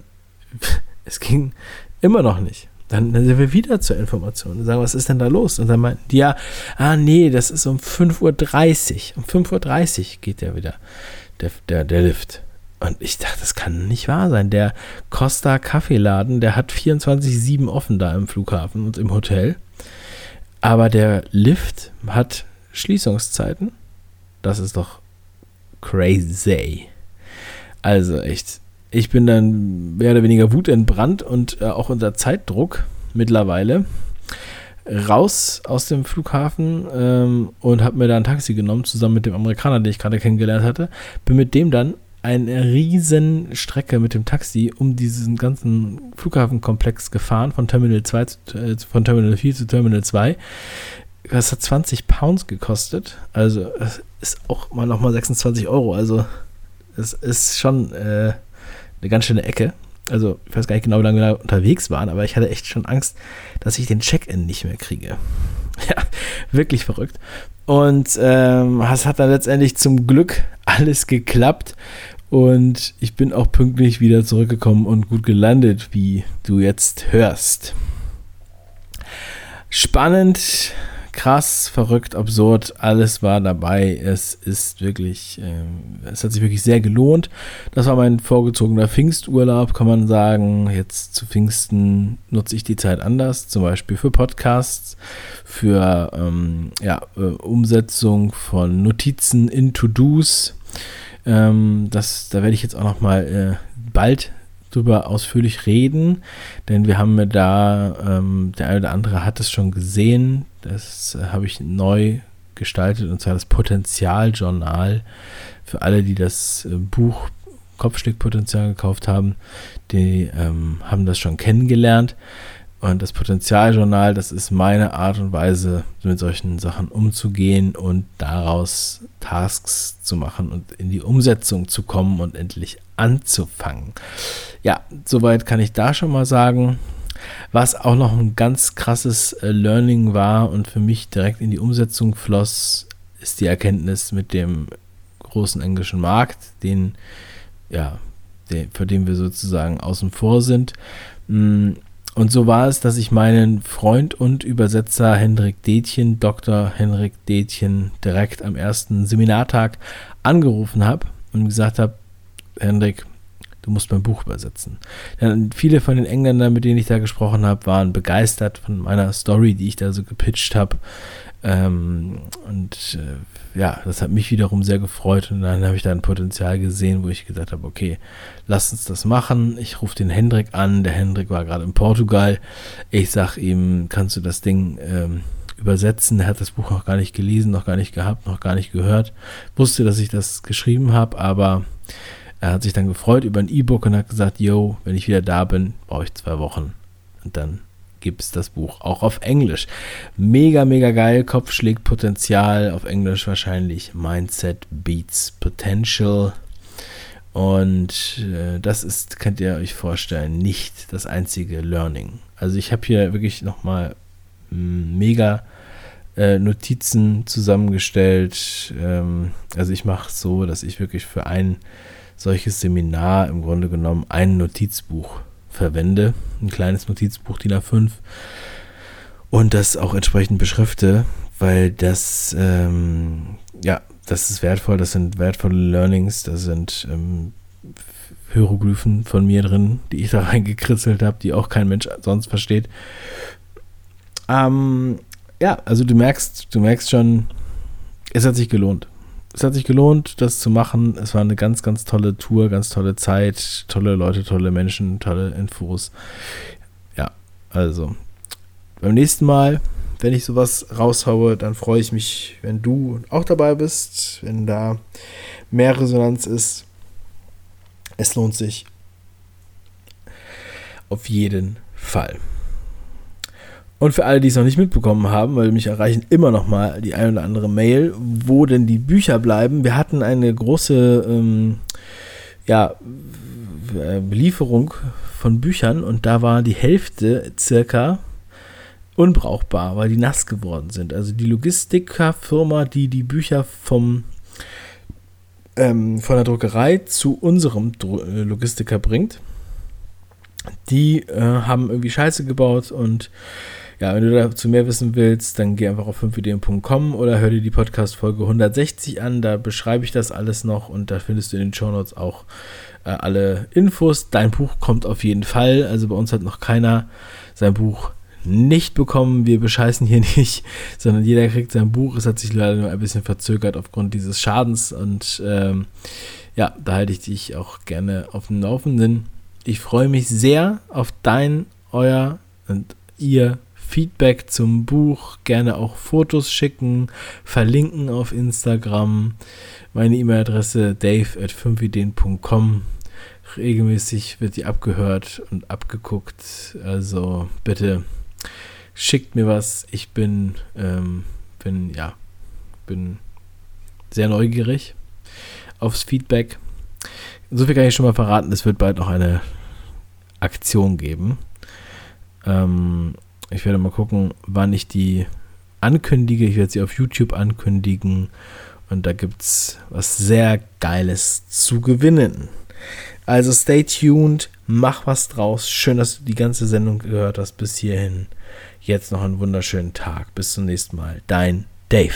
es 1.06 1.20
ging 1.20 1.54
immer 2.02 2.24
noch 2.24 2.40
nicht. 2.40 2.68
Dann, 2.94 3.12
dann 3.12 3.26
sind 3.26 3.40
wir 3.40 3.54
wieder 3.54 3.82
zur 3.82 3.98
Information 3.98 4.60
und 4.60 4.66
sagen, 4.66 4.80
was 4.80 4.94
ist 4.94 5.10
denn 5.10 5.18
da 5.18 5.26
los? 5.26 5.58
Und 5.58 5.68
dann 5.68 5.80
meinten 5.80 6.08
die, 6.12 6.18
ja, 6.18 6.36
ah 6.78 6.96
nee, 6.96 7.32
das 7.32 7.50
ist 7.50 7.66
um 7.66 7.78
5.30 7.78 9.14
Uhr. 9.16 9.18
Um 9.18 9.24
5.30 9.24 10.00
Uhr 10.00 10.06
geht 10.22 10.42
der 10.42 10.56
wieder, 10.56 10.76
der, 11.42 11.50
der, 11.70 11.86
der 11.86 12.04
Lift. 12.04 12.44
Und 12.80 12.98
ich 13.00 13.18
dachte, 13.18 13.40
das 13.40 13.56
kann 13.56 13.88
nicht 13.88 14.08
wahr 14.08 14.30
sein. 14.30 14.52
Der 14.52 14.76
Costa 15.10 15.58
Kaffeeladen, 15.58 16.40
der 16.40 16.56
hat 16.56 16.72
24-7 16.72 17.68
offen 17.68 17.98
da 17.98 18.14
im 18.14 18.28
Flughafen 18.28 18.86
und 18.86 19.00
im 19.00 19.10
Hotel. 19.10 19.56
Aber 20.62 20.90
der 20.90 21.24
Lift 21.32 21.92
hat 22.06 22.46
Schließungszeiten. 22.74 23.72
Das 24.44 24.60
ist 24.60 24.78
doch 24.78 25.00
crazy. 25.82 26.90
Also 27.82 28.22
echt, 28.22 28.62
ich 28.94 29.10
bin 29.10 29.26
dann 29.26 29.98
mehr 29.98 30.12
oder 30.12 30.24
weniger 30.24 30.54
wutentbrannt 30.54 31.24
und 31.24 31.62
äh, 31.62 31.66
auch 31.66 31.90
unter 31.90 32.14
Zeitdruck 32.14 32.84
mittlerweile 33.14 33.86
raus 34.86 35.62
aus 35.66 35.88
dem 35.88 36.06
Flughafen 36.06 36.86
ähm, 36.94 37.50
und 37.60 37.84
habe 37.84 37.98
mir 37.98 38.08
da 38.08 38.18
ein 38.18 38.24
Taxi 38.24 38.54
genommen, 38.54 38.84
zusammen 38.84 39.16
mit 39.16 39.26
dem 39.26 39.34
Amerikaner, 39.34 39.80
den 39.80 39.90
ich 39.90 39.98
gerade 39.98 40.20
kennengelernt 40.20 40.64
hatte. 40.64 40.90
Bin 41.26 41.38
mit 41.38 41.54
dem 41.54 41.72
dann 41.72 41.96
eine 42.22 42.66
riesen 42.66 43.56
Strecke 43.56 44.00
mit 44.00 44.14
dem 44.14 44.26
Taxi 44.26 44.72
um 44.78 44.96
diesen 44.96 45.38
ganzen 45.38 46.14
Flughafenkomplex 46.16 47.12
gefahren, 47.12 47.52
von 47.52 47.68
Terminal 47.68 48.04
2 48.04 48.26
zu, 48.26 48.38
äh, 48.58 48.78
von 48.78 49.04
Terminal 49.06 49.36
4 49.38 49.56
zu 49.56 49.66
Terminal 49.66 50.04
2. 50.04 50.38
Das 51.32 51.52
hat 51.52 51.62
20 51.62 52.08
Pounds 52.08 52.48
gekostet. 52.48 53.18
Also 53.32 53.72
es 53.80 54.04
ist 54.22 54.38
auch 54.50 54.72
mal 54.72 54.86
nochmal 54.86 55.14
26 55.14 55.68
Euro. 55.68 55.96
Also 55.96 56.26
es 56.96 57.14
ist 57.14 57.58
schon 57.58 57.92
äh, 57.94 58.34
eine 59.04 59.10
ganz 59.10 59.26
schöne 59.26 59.44
Ecke. 59.44 59.74
Also, 60.10 60.40
ich 60.50 60.56
weiß 60.56 60.68
gar 60.68 60.76
nicht 60.76 60.84
genau, 60.84 61.00
wie 61.00 61.04
lange 61.04 61.20
wir 61.20 61.28
da 61.28 61.34
unterwegs 61.34 61.90
waren, 61.90 62.10
aber 62.10 62.24
ich 62.24 62.36
hatte 62.36 62.50
echt 62.50 62.66
schon 62.66 62.86
Angst, 62.86 63.18
dass 63.60 63.80
ich 63.80 63.86
den 63.86 64.00
Check-in 64.00 64.46
nicht 64.46 64.64
mehr 64.66 64.78
kriege. 64.78 65.18
Ja, 65.90 66.04
wirklich 66.52 66.86
verrückt. 66.86 67.20
Und 67.66 68.20
ähm, 68.22 68.82
es 68.82 69.08
hat 69.08 69.18
dann 69.18 69.32
letztendlich 69.32 69.76
zum 69.76 70.06
Glück 70.06 70.44
alles 70.66 71.08
geklappt. 71.08 71.76
Und 72.30 72.94
ich 73.00 73.16
bin 73.16 73.34
auch 73.34 73.52
pünktlich 73.52 74.00
wieder 74.00 74.24
zurückgekommen 74.24 74.86
und 74.86 75.10
gut 75.10 75.24
gelandet, 75.24 75.90
wie 75.92 76.26
du 76.44 76.60
jetzt 76.60 77.12
hörst. 77.12 77.74
Spannend 79.72 80.74
krass, 81.14 81.70
verrückt, 81.70 82.16
absurd, 82.16 82.74
alles 82.80 83.24
war 83.24 83.40
dabei. 83.40 83.96
Es 83.96 84.34
ist 84.34 84.82
wirklich, 84.82 85.40
äh, 85.40 86.10
es 86.12 86.24
hat 86.24 86.34
sich 86.34 86.42
wirklich 86.42 86.62
sehr 86.64 86.82
gelohnt. 86.82 87.30
Das 87.72 87.86
war 87.86 87.96
mein 87.96 88.20
vorgezogener 88.20 88.88
Pfingsturlaub, 88.88 89.74
kann 89.74 89.88
man 89.88 90.08
sagen. 90.08 90.70
Jetzt 90.70 91.16
zu 91.16 91.26
Pfingsten 91.26 92.18
nutze 92.30 92.56
ich 92.56 92.64
die 92.64 92.76
Zeit 92.76 93.00
anders, 93.00 93.48
zum 93.48 93.62
Beispiel 93.62 93.96
für 93.96 94.12
Podcasts, 94.12 94.98
für 95.46 96.12
ähm, 96.14 96.72
ja, 96.82 97.02
äh, 97.16 97.22
Umsetzung 97.22 98.34
von 98.34 98.82
Notizen 98.82 99.48
in 99.48 99.74
To-Dos. 99.74 100.56
Ähm, 101.26 101.88
das, 101.92 102.30
da 102.30 102.42
werde 102.42 102.56
ich 102.56 102.64
jetzt 102.64 102.76
auch 102.76 102.84
noch 102.84 103.00
mal 103.00 103.60
äh, 103.60 103.92
bald 103.94 104.32
drüber 104.76 105.08
ausführlich 105.08 105.66
reden, 105.66 106.24
denn 106.70 106.88
wir 106.88 106.98
haben 106.98 107.30
da, 107.30 107.96
ähm, 108.06 108.54
der 108.58 108.70
eine 108.70 108.80
oder 108.80 108.92
andere 108.92 109.26
hat 109.26 109.40
es 109.40 109.52
schon 109.52 109.72
gesehen, 109.72 110.46
das 110.62 111.16
äh, 111.16 111.26
habe 111.28 111.46
ich 111.46 111.60
neu 111.60 112.20
gestaltet 112.56 113.10
und 113.10 113.22
zwar 113.22 113.34
das 113.34 113.46
Potenzialjournal 113.46 115.04
für 115.64 115.82
alle, 115.82 116.04
die 116.04 116.16
das 116.16 116.66
äh, 116.66 116.76
Buch 116.76 117.30
Kopfschlägpotenzial 117.78 118.70
gekauft 118.70 119.08
haben, 119.08 119.36
die 119.92 120.30
ähm, 120.38 120.78
haben 120.84 121.06
das 121.06 121.18
schon 121.20 121.38
kennengelernt. 121.38 122.16
Und 122.80 123.02
das 123.02 123.14
Potenzialjournal, 123.14 124.14
das 124.14 124.32
ist 124.32 124.52
meine 124.52 124.94
Art 124.94 125.18
und 125.18 125.32
Weise, 125.32 125.84
mit 126.04 126.20
solchen 126.20 126.60
Sachen 126.60 126.90
umzugehen 126.90 127.76
und 127.76 128.06
daraus 128.18 129.02
Tasks 129.24 130.02
zu 130.04 130.18
machen 130.18 130.52
und 130.52 130.74
in 130.74 130.90
die 130.90 131.02
Umsetzung 131.02 131.70
zu 131.70 131.84
kommen 131.84 132.20
und 132.20 132.36
endlich 132.36 132.78
anzufangen. 132.98 133.94
Ja, 134.64 134.82
soweit 135.06 135.46
kann 135.46 135.62
ich 135.62 135.72
da 135.72 135.94
schon 135.94 136.12
mal 136.12 136.26
sagen. 136.26 136.78
Was 137.54 137.74
auch 137.74 137.96
noch 137.96 138.18
ein 138.18 138.36
ganz 138.36 138.76
krasses 138.76 139.32
äh, 139.32 139.52
Learning 139.52 140.14
war 140.14 140.50
und 140.52 140.68
für 140.68 140.82
mich 140.82 141.08
direkt 141.08 141.40
in 141.40 141.52
die 141.52 141.60
Umsetzung 141.60 142.16
floss, 142.16 142.86
ist 143.22 143.40
die 143.40 143.46
Erkenntnis 143.46 144.12
mit 144.12 144.34
dem 144.34 144.68
großen 145.20 145.62
englischen 145.62 146.02
Markt, 146.02 146.40
den, 146.62 146.96
ja, 147.70 148.00
den, 148.52 148.72
für 148.72 148.86
den 148.86 149.08
wir 149.08 149.16
sozusagen 149.16 149.80
außen 149.80 150.12
vor 150.12 150.42
sind. 150.42 150.74
Und 152.16 152.32
so 152.32 152.46
war 152.46 152.68
es, 152.68 152.80
dass 152.80 152.98
ich 152.98 153.12
meinen 153.12 153.62
Freund 153.62 154.14
und 154.14 154.44
Übersetzer 154.44 155.16
Hendrik 155.16 155.64
Detjen, 155.64 156.20
Dr. 156.20 156.72
Hendrik 156.76 157.14
Detjen, 157.26 157.92
direkt 158.04 158.44
am 158.44 158.56
ersten 158.56 159.08
Seminartag 159.08 159.80
angerufen 160.22 160.86
habe 160.86 161.08
und 161.34 161.46
gesagt 161.46 161.80
habe, 161.80 161.96
Hendrik, 162.60 163.06
du 163.64 163.72
musst 163.72 163.92
mein 163.92 164.04
Buch 164.04 164.26
übersetzen. 164.28 164.78
Denn 165.22 165.52
viele 165.54 165.82
von 165.82 165.96
den 165.96 166.06
Engländern, 166.06 166.54
mit 166.54 166.66
denen 166.66 166.78
ich 166.78 166.86
da 166.86 167.00
gesprochen 167.00 167.48
habe, 167.48 167.66
waren 167.66 167.94
begeistert 167.94 168.60
von 168.60 168.78
meiner 168.78 169.12
Story, 169.12 169.56
die 169.56 169.70
ich 169.70 169.76
da 169.76 169.92
so 169.92 170.04
gepitcht 170.04 170.54
habe. 170.54 170.78
Ähm, 171.44 172.20
und 172.48 172.98
äh, 172.98 173.60
ja, 173.60 173.82
das 173.84 174.02
hat 174.02 174.10
mich 174.10 174.32
wiederum 174.32 174.64
sehr 174.64 174.80
gefreut 174.80 175.30
und 175.30 175.42
dann 175.42 175.64
habe 175.66 175.76
ich 175.76 175.82
da 175.82 175.92
ein 175.92 176.02
Potenzial 176.02 176.58
gesehen, 176.58 177.04
wo 177.04 177.10
ich 177.10 177.26
gesagt 177.26 177.52
habe, 177.52 177.68
okay, 177.68 178.00
lass 178.48 178.72
uns 178.72 178.86
das 178.86 179.04
machen. 179.04 179.58
Ich 179.58 179.82
rufe 179.82 179.96
den 179.96 180.10
Hendrik 180.10 180.48
an. 180.54 180.84
Der 180.84 180.94
Hendrik 180.94 181.30
war 181.30 181.44
gerade 181.44 181.66
in 181.66 181.74
Portugal. 181.74 182.40
Ich 182.92 183.12
sage 183.12 183.42
ihm, 183.42 183.88
kannst 183.90 184.16
du 184.16 184.22
das 184.22 184.40
Ding 184.40 184.80
ähm, 184.82 185.22
übersetzen? 185.58 186.22
Er 186.22 186.28
hat 186.28 186.40
das 186.40 186.52
Buch 186.52 186.72
noch 186.72 186.86
gar 186.86 186.96
nicht 186.96 187.14
gelesen, 187.14 187.52
noch 187.52 187.66
gar 187.66 187.76
nicht 187.76 187.94
gehabt, 187.94 188.26
noch 188.26 188.40
gar 188.40 188.56
nicht 188.56 188.72
gehört. 188.72 189.12
Wusste, 189.58 189.84
dass 189.84 190.00
ich 190.00 190.10
das 190.10 190.44
geschrieben 190.44 190.94
habe, 190.94 191.20
aber 191.20 191.66
er 192.40 192.54
hat 192.54 192.64
sich 192.64 192.74
dann 192.74 192.88
gefreut 192.88 193.26
über 193.26 193.42
ein 193.42 193.50
E-Book 193.50 193.86
und 193.86 193.96
hat 193.96 194.10
gesagt, 194.10 194.40
yo, 194.40 194.78
wenn 194.86 194.96
ich 194.96 195.08
wieder 195.10 195.22
da 195.22 195.44
bin, 195.44 195.74
brauche 195.88 196.06
ich 196.06 196.14
zwei 196.14 196.40
Wochen. 196.40 196.74
Und 197.24 197.36
dann 197.36 197.60
gibt 198.04 198.22
es 198.22 198.30
das 198.30 198.50
Buch 198.50 198.82
auch 198.82 199.02
auf 199.02 199.20
Englisch. 199.22 199.66
Mega, 200.18 200.66
mega 200.66 200.92
geil. 200.92 201.24
Kopf 201.24 201.52
schlägt 201.52 201.84
Potenzial. 201.84 202.72
Auf 202.72 202.84
Englisch 202.84 203.26
wahrscheinlich 203.26 203.96
Mindset 203.96 204.68
Beats 204.70 205.32
Potential. 205.32 206.34
Und 207.32 208.20
äh, 208.20 208.60
das 208.60 208.84
ist, 208.84 209.20
könnt 209.20 209.40
ihr 209.40 209.56
euch 209.56 209.74
vorstellen, 209.74 210.38
nicht 210.38 210.94
das 210.94 211.08
einzige 211.08 211.62
Learning. 211.62 212.20
Also 212.36 212.58
ich 212.58 212.72
habe 212.72 212.86
hier 212.86 213.12
wirklich 213.14 213.42
nochmal 213.42 213.96
hm, 214.52 215.00
mega 215.00 215.44
äh, 216.16 216.38
Notizen 216.38 217.26
zusammengestellt. 217.26 218.74
Ähm, 218.80 219.32
also 219.56 219.74
ich 219.74 219.84
mache 219.84 220.10
es 220.10 220.22
so, 220.22 220.46
dass 220.46 220.62
ich 220.62 220.80
wirklich 220.80 221.08
für 221.08 221.26
ein 221.26 221.58
solches 222.18 222.60
Seminar 222.60 223.28
im 223.30 223.42
Grunde 223.42 223.70
genommen 223.70 224.06
ein 224.10 224.38
Notizbuch 224.38 225.22
verwende, 225.54 226.14
ein 226.42 226.50
kleines 226.50 226.88
Notizbuch 226.88 227.38
DIN 227.38 227.54
A5 227.54 227.92
und 229.30 229.54
das 229.54 229.78
auch 229.78 229.94
entsprechend 229.94 230.40
beschrifte, 230.40 231.06
weil 231.40 231.72
das, 231.72 232.36
ähm, 232.38 233.38
ja, 233.64 233.82
das 234.06 234.30
ist 234.30 234.44
wertvoll, 234.44 234.78
das 234.78 234.92
sind 234.92 235.18
wertvolle 235.18 235.56
Learnings, 235.56 236.24
da 236.24 236.36
sind 236.36 236.88
ähm, 236.92 237.34
Hieroglyphen 238.34 239.06
von 239.06 239.26
mir 239.26 239.44
drin, 239.44 239.80
die 239.92 240.04
ich 240.04 240.12
da 240.12 240.22
reingekritzelt 240.24 241.02
habe, 241.02 241.18
die 241.22 241.34
auch 241.34 241.50
kein 241.50 241.68
Mensch 241.68 241.88
sonst 242.02 242.28
versteht. 242.28 242.68
Ähm, 244.28 245.00
ja, 245.42 245.58
also 245.66 245.84
du 245.84 245.96
merkst, 245.96 246.54
du 246.54 246.60
merkst 246.60 246.90
schon, 246.90 247.28
es 248.14 248.26
hat 248.26 248.36
sich 248.36 248.50
gelohnt 248.50 248.88
es 249.34 249.44
hat 249.44 249.56
sich 249.56 249.64
gelohnt, 249.64 250.22
das 250.22 250.40
zu 250.40 250.50
machen. 250.50 250.96
Es 250.98 251.14
war 251.16 251.22
eine 251.22 251.36
ganz, 251.36 251.64
ganz 251.64 251.86
tolle 251.86 252.16
Tour, 252.18 252.50
ganz 252.50 252.70
tolle 252.70 252.96
Zeit, 252.96 253.66
tolle 253.68 253.96
Leute, 253.96 254.24
tolle 254.24 254.52
Menschen, 254.52 255.00
tolle 255.00 255.30
Infos. 255.32 255.92
Ja, 256.96 257.12
also 257.50 257.96
beim 258.80 258.94
nächsten 258.94 259.26
Mal, 259.26 259.60
wenn 260.02 260.14
ich 260.14 260.26
sowas 260.26 260.68
raushaue, 260.78 261.36
dann 261.36 261.56
freue 261.56 261.82
ich 261.82 261.92
mich, 261.92 262.38
wenn 262.42 262.62
du 262.62 263.02
auch 263.10 263.24
dabei 263.24 263.56
bist, 263.56 264.20
wenn 264.22 264.46
da 264.46 264.78
mehr 265.50 265.80
Resonanz 265.80 266.28
ist. 266.28 266.66
Es 267.98 268.16
lohnt 268.16 268.36
sich. 268.36 268.66
Auf 270.90 271.10
jeden 271.10 271.58
Fall. 271.76 272.20
Und 273.84 273.92
für 273.92 274.06
alle, 274.06 274.22
die 274.22 274.30
es 274.30 274.38
noch 274.38 274.46
nicht 274.46 274.58
mitbekommen 274.58 275.10
haben, 275.10 275.36
weil 275.36 275.52
mich 275.52 275.68
erreichen 275.68 276.06
immer 276.10 276.32
noch 276.32 276.48
mal 276.48 276.80
die 276.80 276.96
ein 276.96 277.12
oder 277.12 277.24
andere 277.26 277.50
Mail, 277.50 277.94
wo 277.98 278.46
denn 278.46 278.66
die 278.66 278.78
Bücher 278.78 279.20
bleiben. 279.20 279.66
Wir 279.66 279.76
hatten 279.76 280.02
eine 280.02 280.34
große 280.34 281.04
ähm, 281.06 281.58
ja, 282.46 282.76
Belieferung 283.74 284.74
von 285.20 285.42
Büchern 285.42 285.84
und 285.84 286.06
da 286.06 286.22
war 286.22 286.44
die 286.44 286.56
Hälfte 286.56 287.34
circa 287.38 288.00
unbrauchbar, 288.96 289.76
weil 289.76 289.90
die 289.90 289.98
nass 289.98 290.28
geworden 290.28 290.70
sind. 290.70 290.94
Also 290.94 291.12
die 291.12 291.26
Logistikerfirma, 291.26 292.64
die 292.64 292.88
die 292.88 293.04
Bücher 293.04 293.44
vom 293.44 294.06
ähm, 295.58 296.00
von 296.00 296.16
der 296.16 296.24
Druckerei 296.24 296.78
zu 296.78 297.16
unserem 297.16 297.74
äh, 297.84 298.22
Logistiker 298.22 298.80
bringt, 298.80 299.20
die 300.70 301.02
äh, 301.02 301.20
haben 301.20 301.70
irgendwie 301.70 301.90
Scheiße 301.90 302.24
gebaut 302.24 302.72
und 302.72 303.10
ja, 303.84 303.94
wenn 303.94 304.04
du 304.04 304.12
dazu 304.12 304.48
mehr 304.48 304.66
wissen 304.66 304.96
willst, 304.96 305.40
dann 305.40 305.58
geh 305.58 305.68
einfach 305.68 305.88
auf 305.88 306.02
5ideen.com 306.02 306.96
oder 306.96 307.20
hör 307.20 307.30
dir 307.30 307.42
die 307.42 307.52
Podcast-Folge 307.52 308.24
160 308.24 309.02
an. 309.02 309.22
Da 309.22 309.36
beschreibe 309.36 309.84
ich 309.84 309.92
das 309.92 310.10
alles 310.10 310.46
noch 310.46 310.70
und 310.70 310.90
da 310.90 311.00
findest 311.00 311.34
du 311.34 311.36
in 311.36 311.44
den 311.44 311.54
Shownotes 311.54 311.98
auch 311.98 312.24
äh, 312.86 312.92
alle 312.92 313.48
Infos. 313.52 314.10
Dein 314.10 314.32
Buch 314.32 314.62
kommt 314.62 314.86
auf 314.86 315.04
jeden 315.04 315.24
Fall. 315.24 315.68
Also 315.68 315.90
bei 315.90 315.96
uns 315.96 316.14
hat 316.14 316.22
noch 316.22 316.40
keiner 316.40 316.88
sein 317.34 317.54
Buch 317.54 317.92
nicht 318.24 318.74
bekommen. 318.74 319.26
Wir 319.26 319.42
bescheißen 319.42 319.86
hier 319.86 320.00
nicht, 320.16 320.46
sondern 320.78 321.04
jeder 321.04 321.28
kriegt 321.28 321.52
sein 321.52 321.74
Buch. 321.74 321.98
Es 321.98 322.06
hat 322.06 322.20
sich 322.20 322.32
leider 322.32 322.56
nur 322.56 322.72
ein 322.72 322.80
bisschen 322.80 323.04
verzögert 323.04 323.58
aufgrund 323.58 323.94
dieses 323.94 324.18
Schadens 324.18 324.72
und 324.72 325.22
ähm, 325.26 325.66
ja, 326.38 326.56
da 326.64 326.76
halte 326.76 326.94
ich 326.94 327.00
dich 327.02 327.36
auch 327.36 327.66
gerne 327.66 328.08
auf 328.14 328.28
dem 328.28 328.40
Laufenden. 328.40 329.08
Ich 329.44 329.60
freue 329.60 329.90
mich 329.90 330.08
sehr 330.08 330.62
auf 330.70 330.94
dein, 331.04 331.48
euer 331.74 332.20
und 332.48 332.78
ihr 332.98 333.40
Feedback 333.68 334.30
zum 334.30 334.66
Buch, 334.66 335.18
gerne 335.24 335.58
auch 335.58 335.76
Fotos 335.76 336.32
schicken, 336.32 336.88
verlinken 337.24 337.90
auf 337.90 338.12
Instagram. 338.12 339.16
Meine 339.74 339.96
E-Mail-Adresse 339.96 340.76
dave 340.76 341.22
at 341.22 341.32
5ideen.com. 341.32 342.64
Regelmäßig 343.36 344.22
wird 344.22 344.36
die 344.36 344.46
abgehört 344.46 345.24
und 345.32 345.50
abgeguckt. 345.50 346.58
Also 346.64 347.30
bitte 347.44 347.84
schickt 348.76 349.16
mir 349.16 349.26
was. 349.26 349.66
Ich 349.72 349.90
bin, 349.90 350.36
ähm, 350.56 351.04
bin, 351.44 351.74
ja, 351.74 351.94
bin 352.68 353.00
sehr 353.92 354.10
neugierig 354.10 354.76
aufs 355.60 355.84
Feedback. 355.84 356.38
So 357.32 357.46
viel 357.46 357.56
kann 357.56 357.66
ich 357.66 357.74
schon 357.74 357.86
mal 357.86 357.94
verraten. 357.94 358.32
Es 358.32 358.46
wird 358.46 358.58
bald 358.58 358.78
noch 358.78 358.88
eine 358.88 359.22
Aktion 360.20 360.78
geben. 360.78 361.18
Ähm, 362.26 362.96
ich 363.34 363.46
werde 363.46 363.58
mal 363.58 363.72
gucken, 363.72 364.14
wann 364.28 364.54
ich 364.54 364.68
die 364.68 365.06
ankündige. 365.62 366.26
Ich 366.26 366.36
werde 366.36 366.52
sie 366.52 366.62
auf 366.62 366.74
YouTube 366.74 367.14
ankündigen. 367.14 368.10
Und 368.70 368.86
da 368.86 368.94
gibt 368.94 369.22
es 369.22 369.58
was 369.70 369.98
sehr 369.98 370.40
Geiles 370.60 371.28
zu 371.28 371.62
gewinnen. 371.62 372.30
Also 373.06 373.32
stay 373.32 373.64
tuned. 373.64 374.30
Mach 374.48 374.88
was 374.88 375.08
draus. 375.08 375.50
Schön, 375.50 375.78
dass 375.78 376.00
du 376.00 376.04
die 376.06 376.16
ganze 376.16 376.48
Sendung 376.48 376.80
gehört 376.80 377.18
hast 377.18 377.34
bis 377.38 377.58
hierhin. 377.58 378.08
Jetzt 378.62 378.92
noch 378.92 379.02
einen 379.02 379.20
wunderschönen 379.20 379.74
Tag. 379.74 380.14
Bis 380.16 380.34
zum 380.34 380.46
nächsten 380.46 380.78
Mal. 380.78 381.02
Dein 381.08 381.46
Dave. 381.70 381.94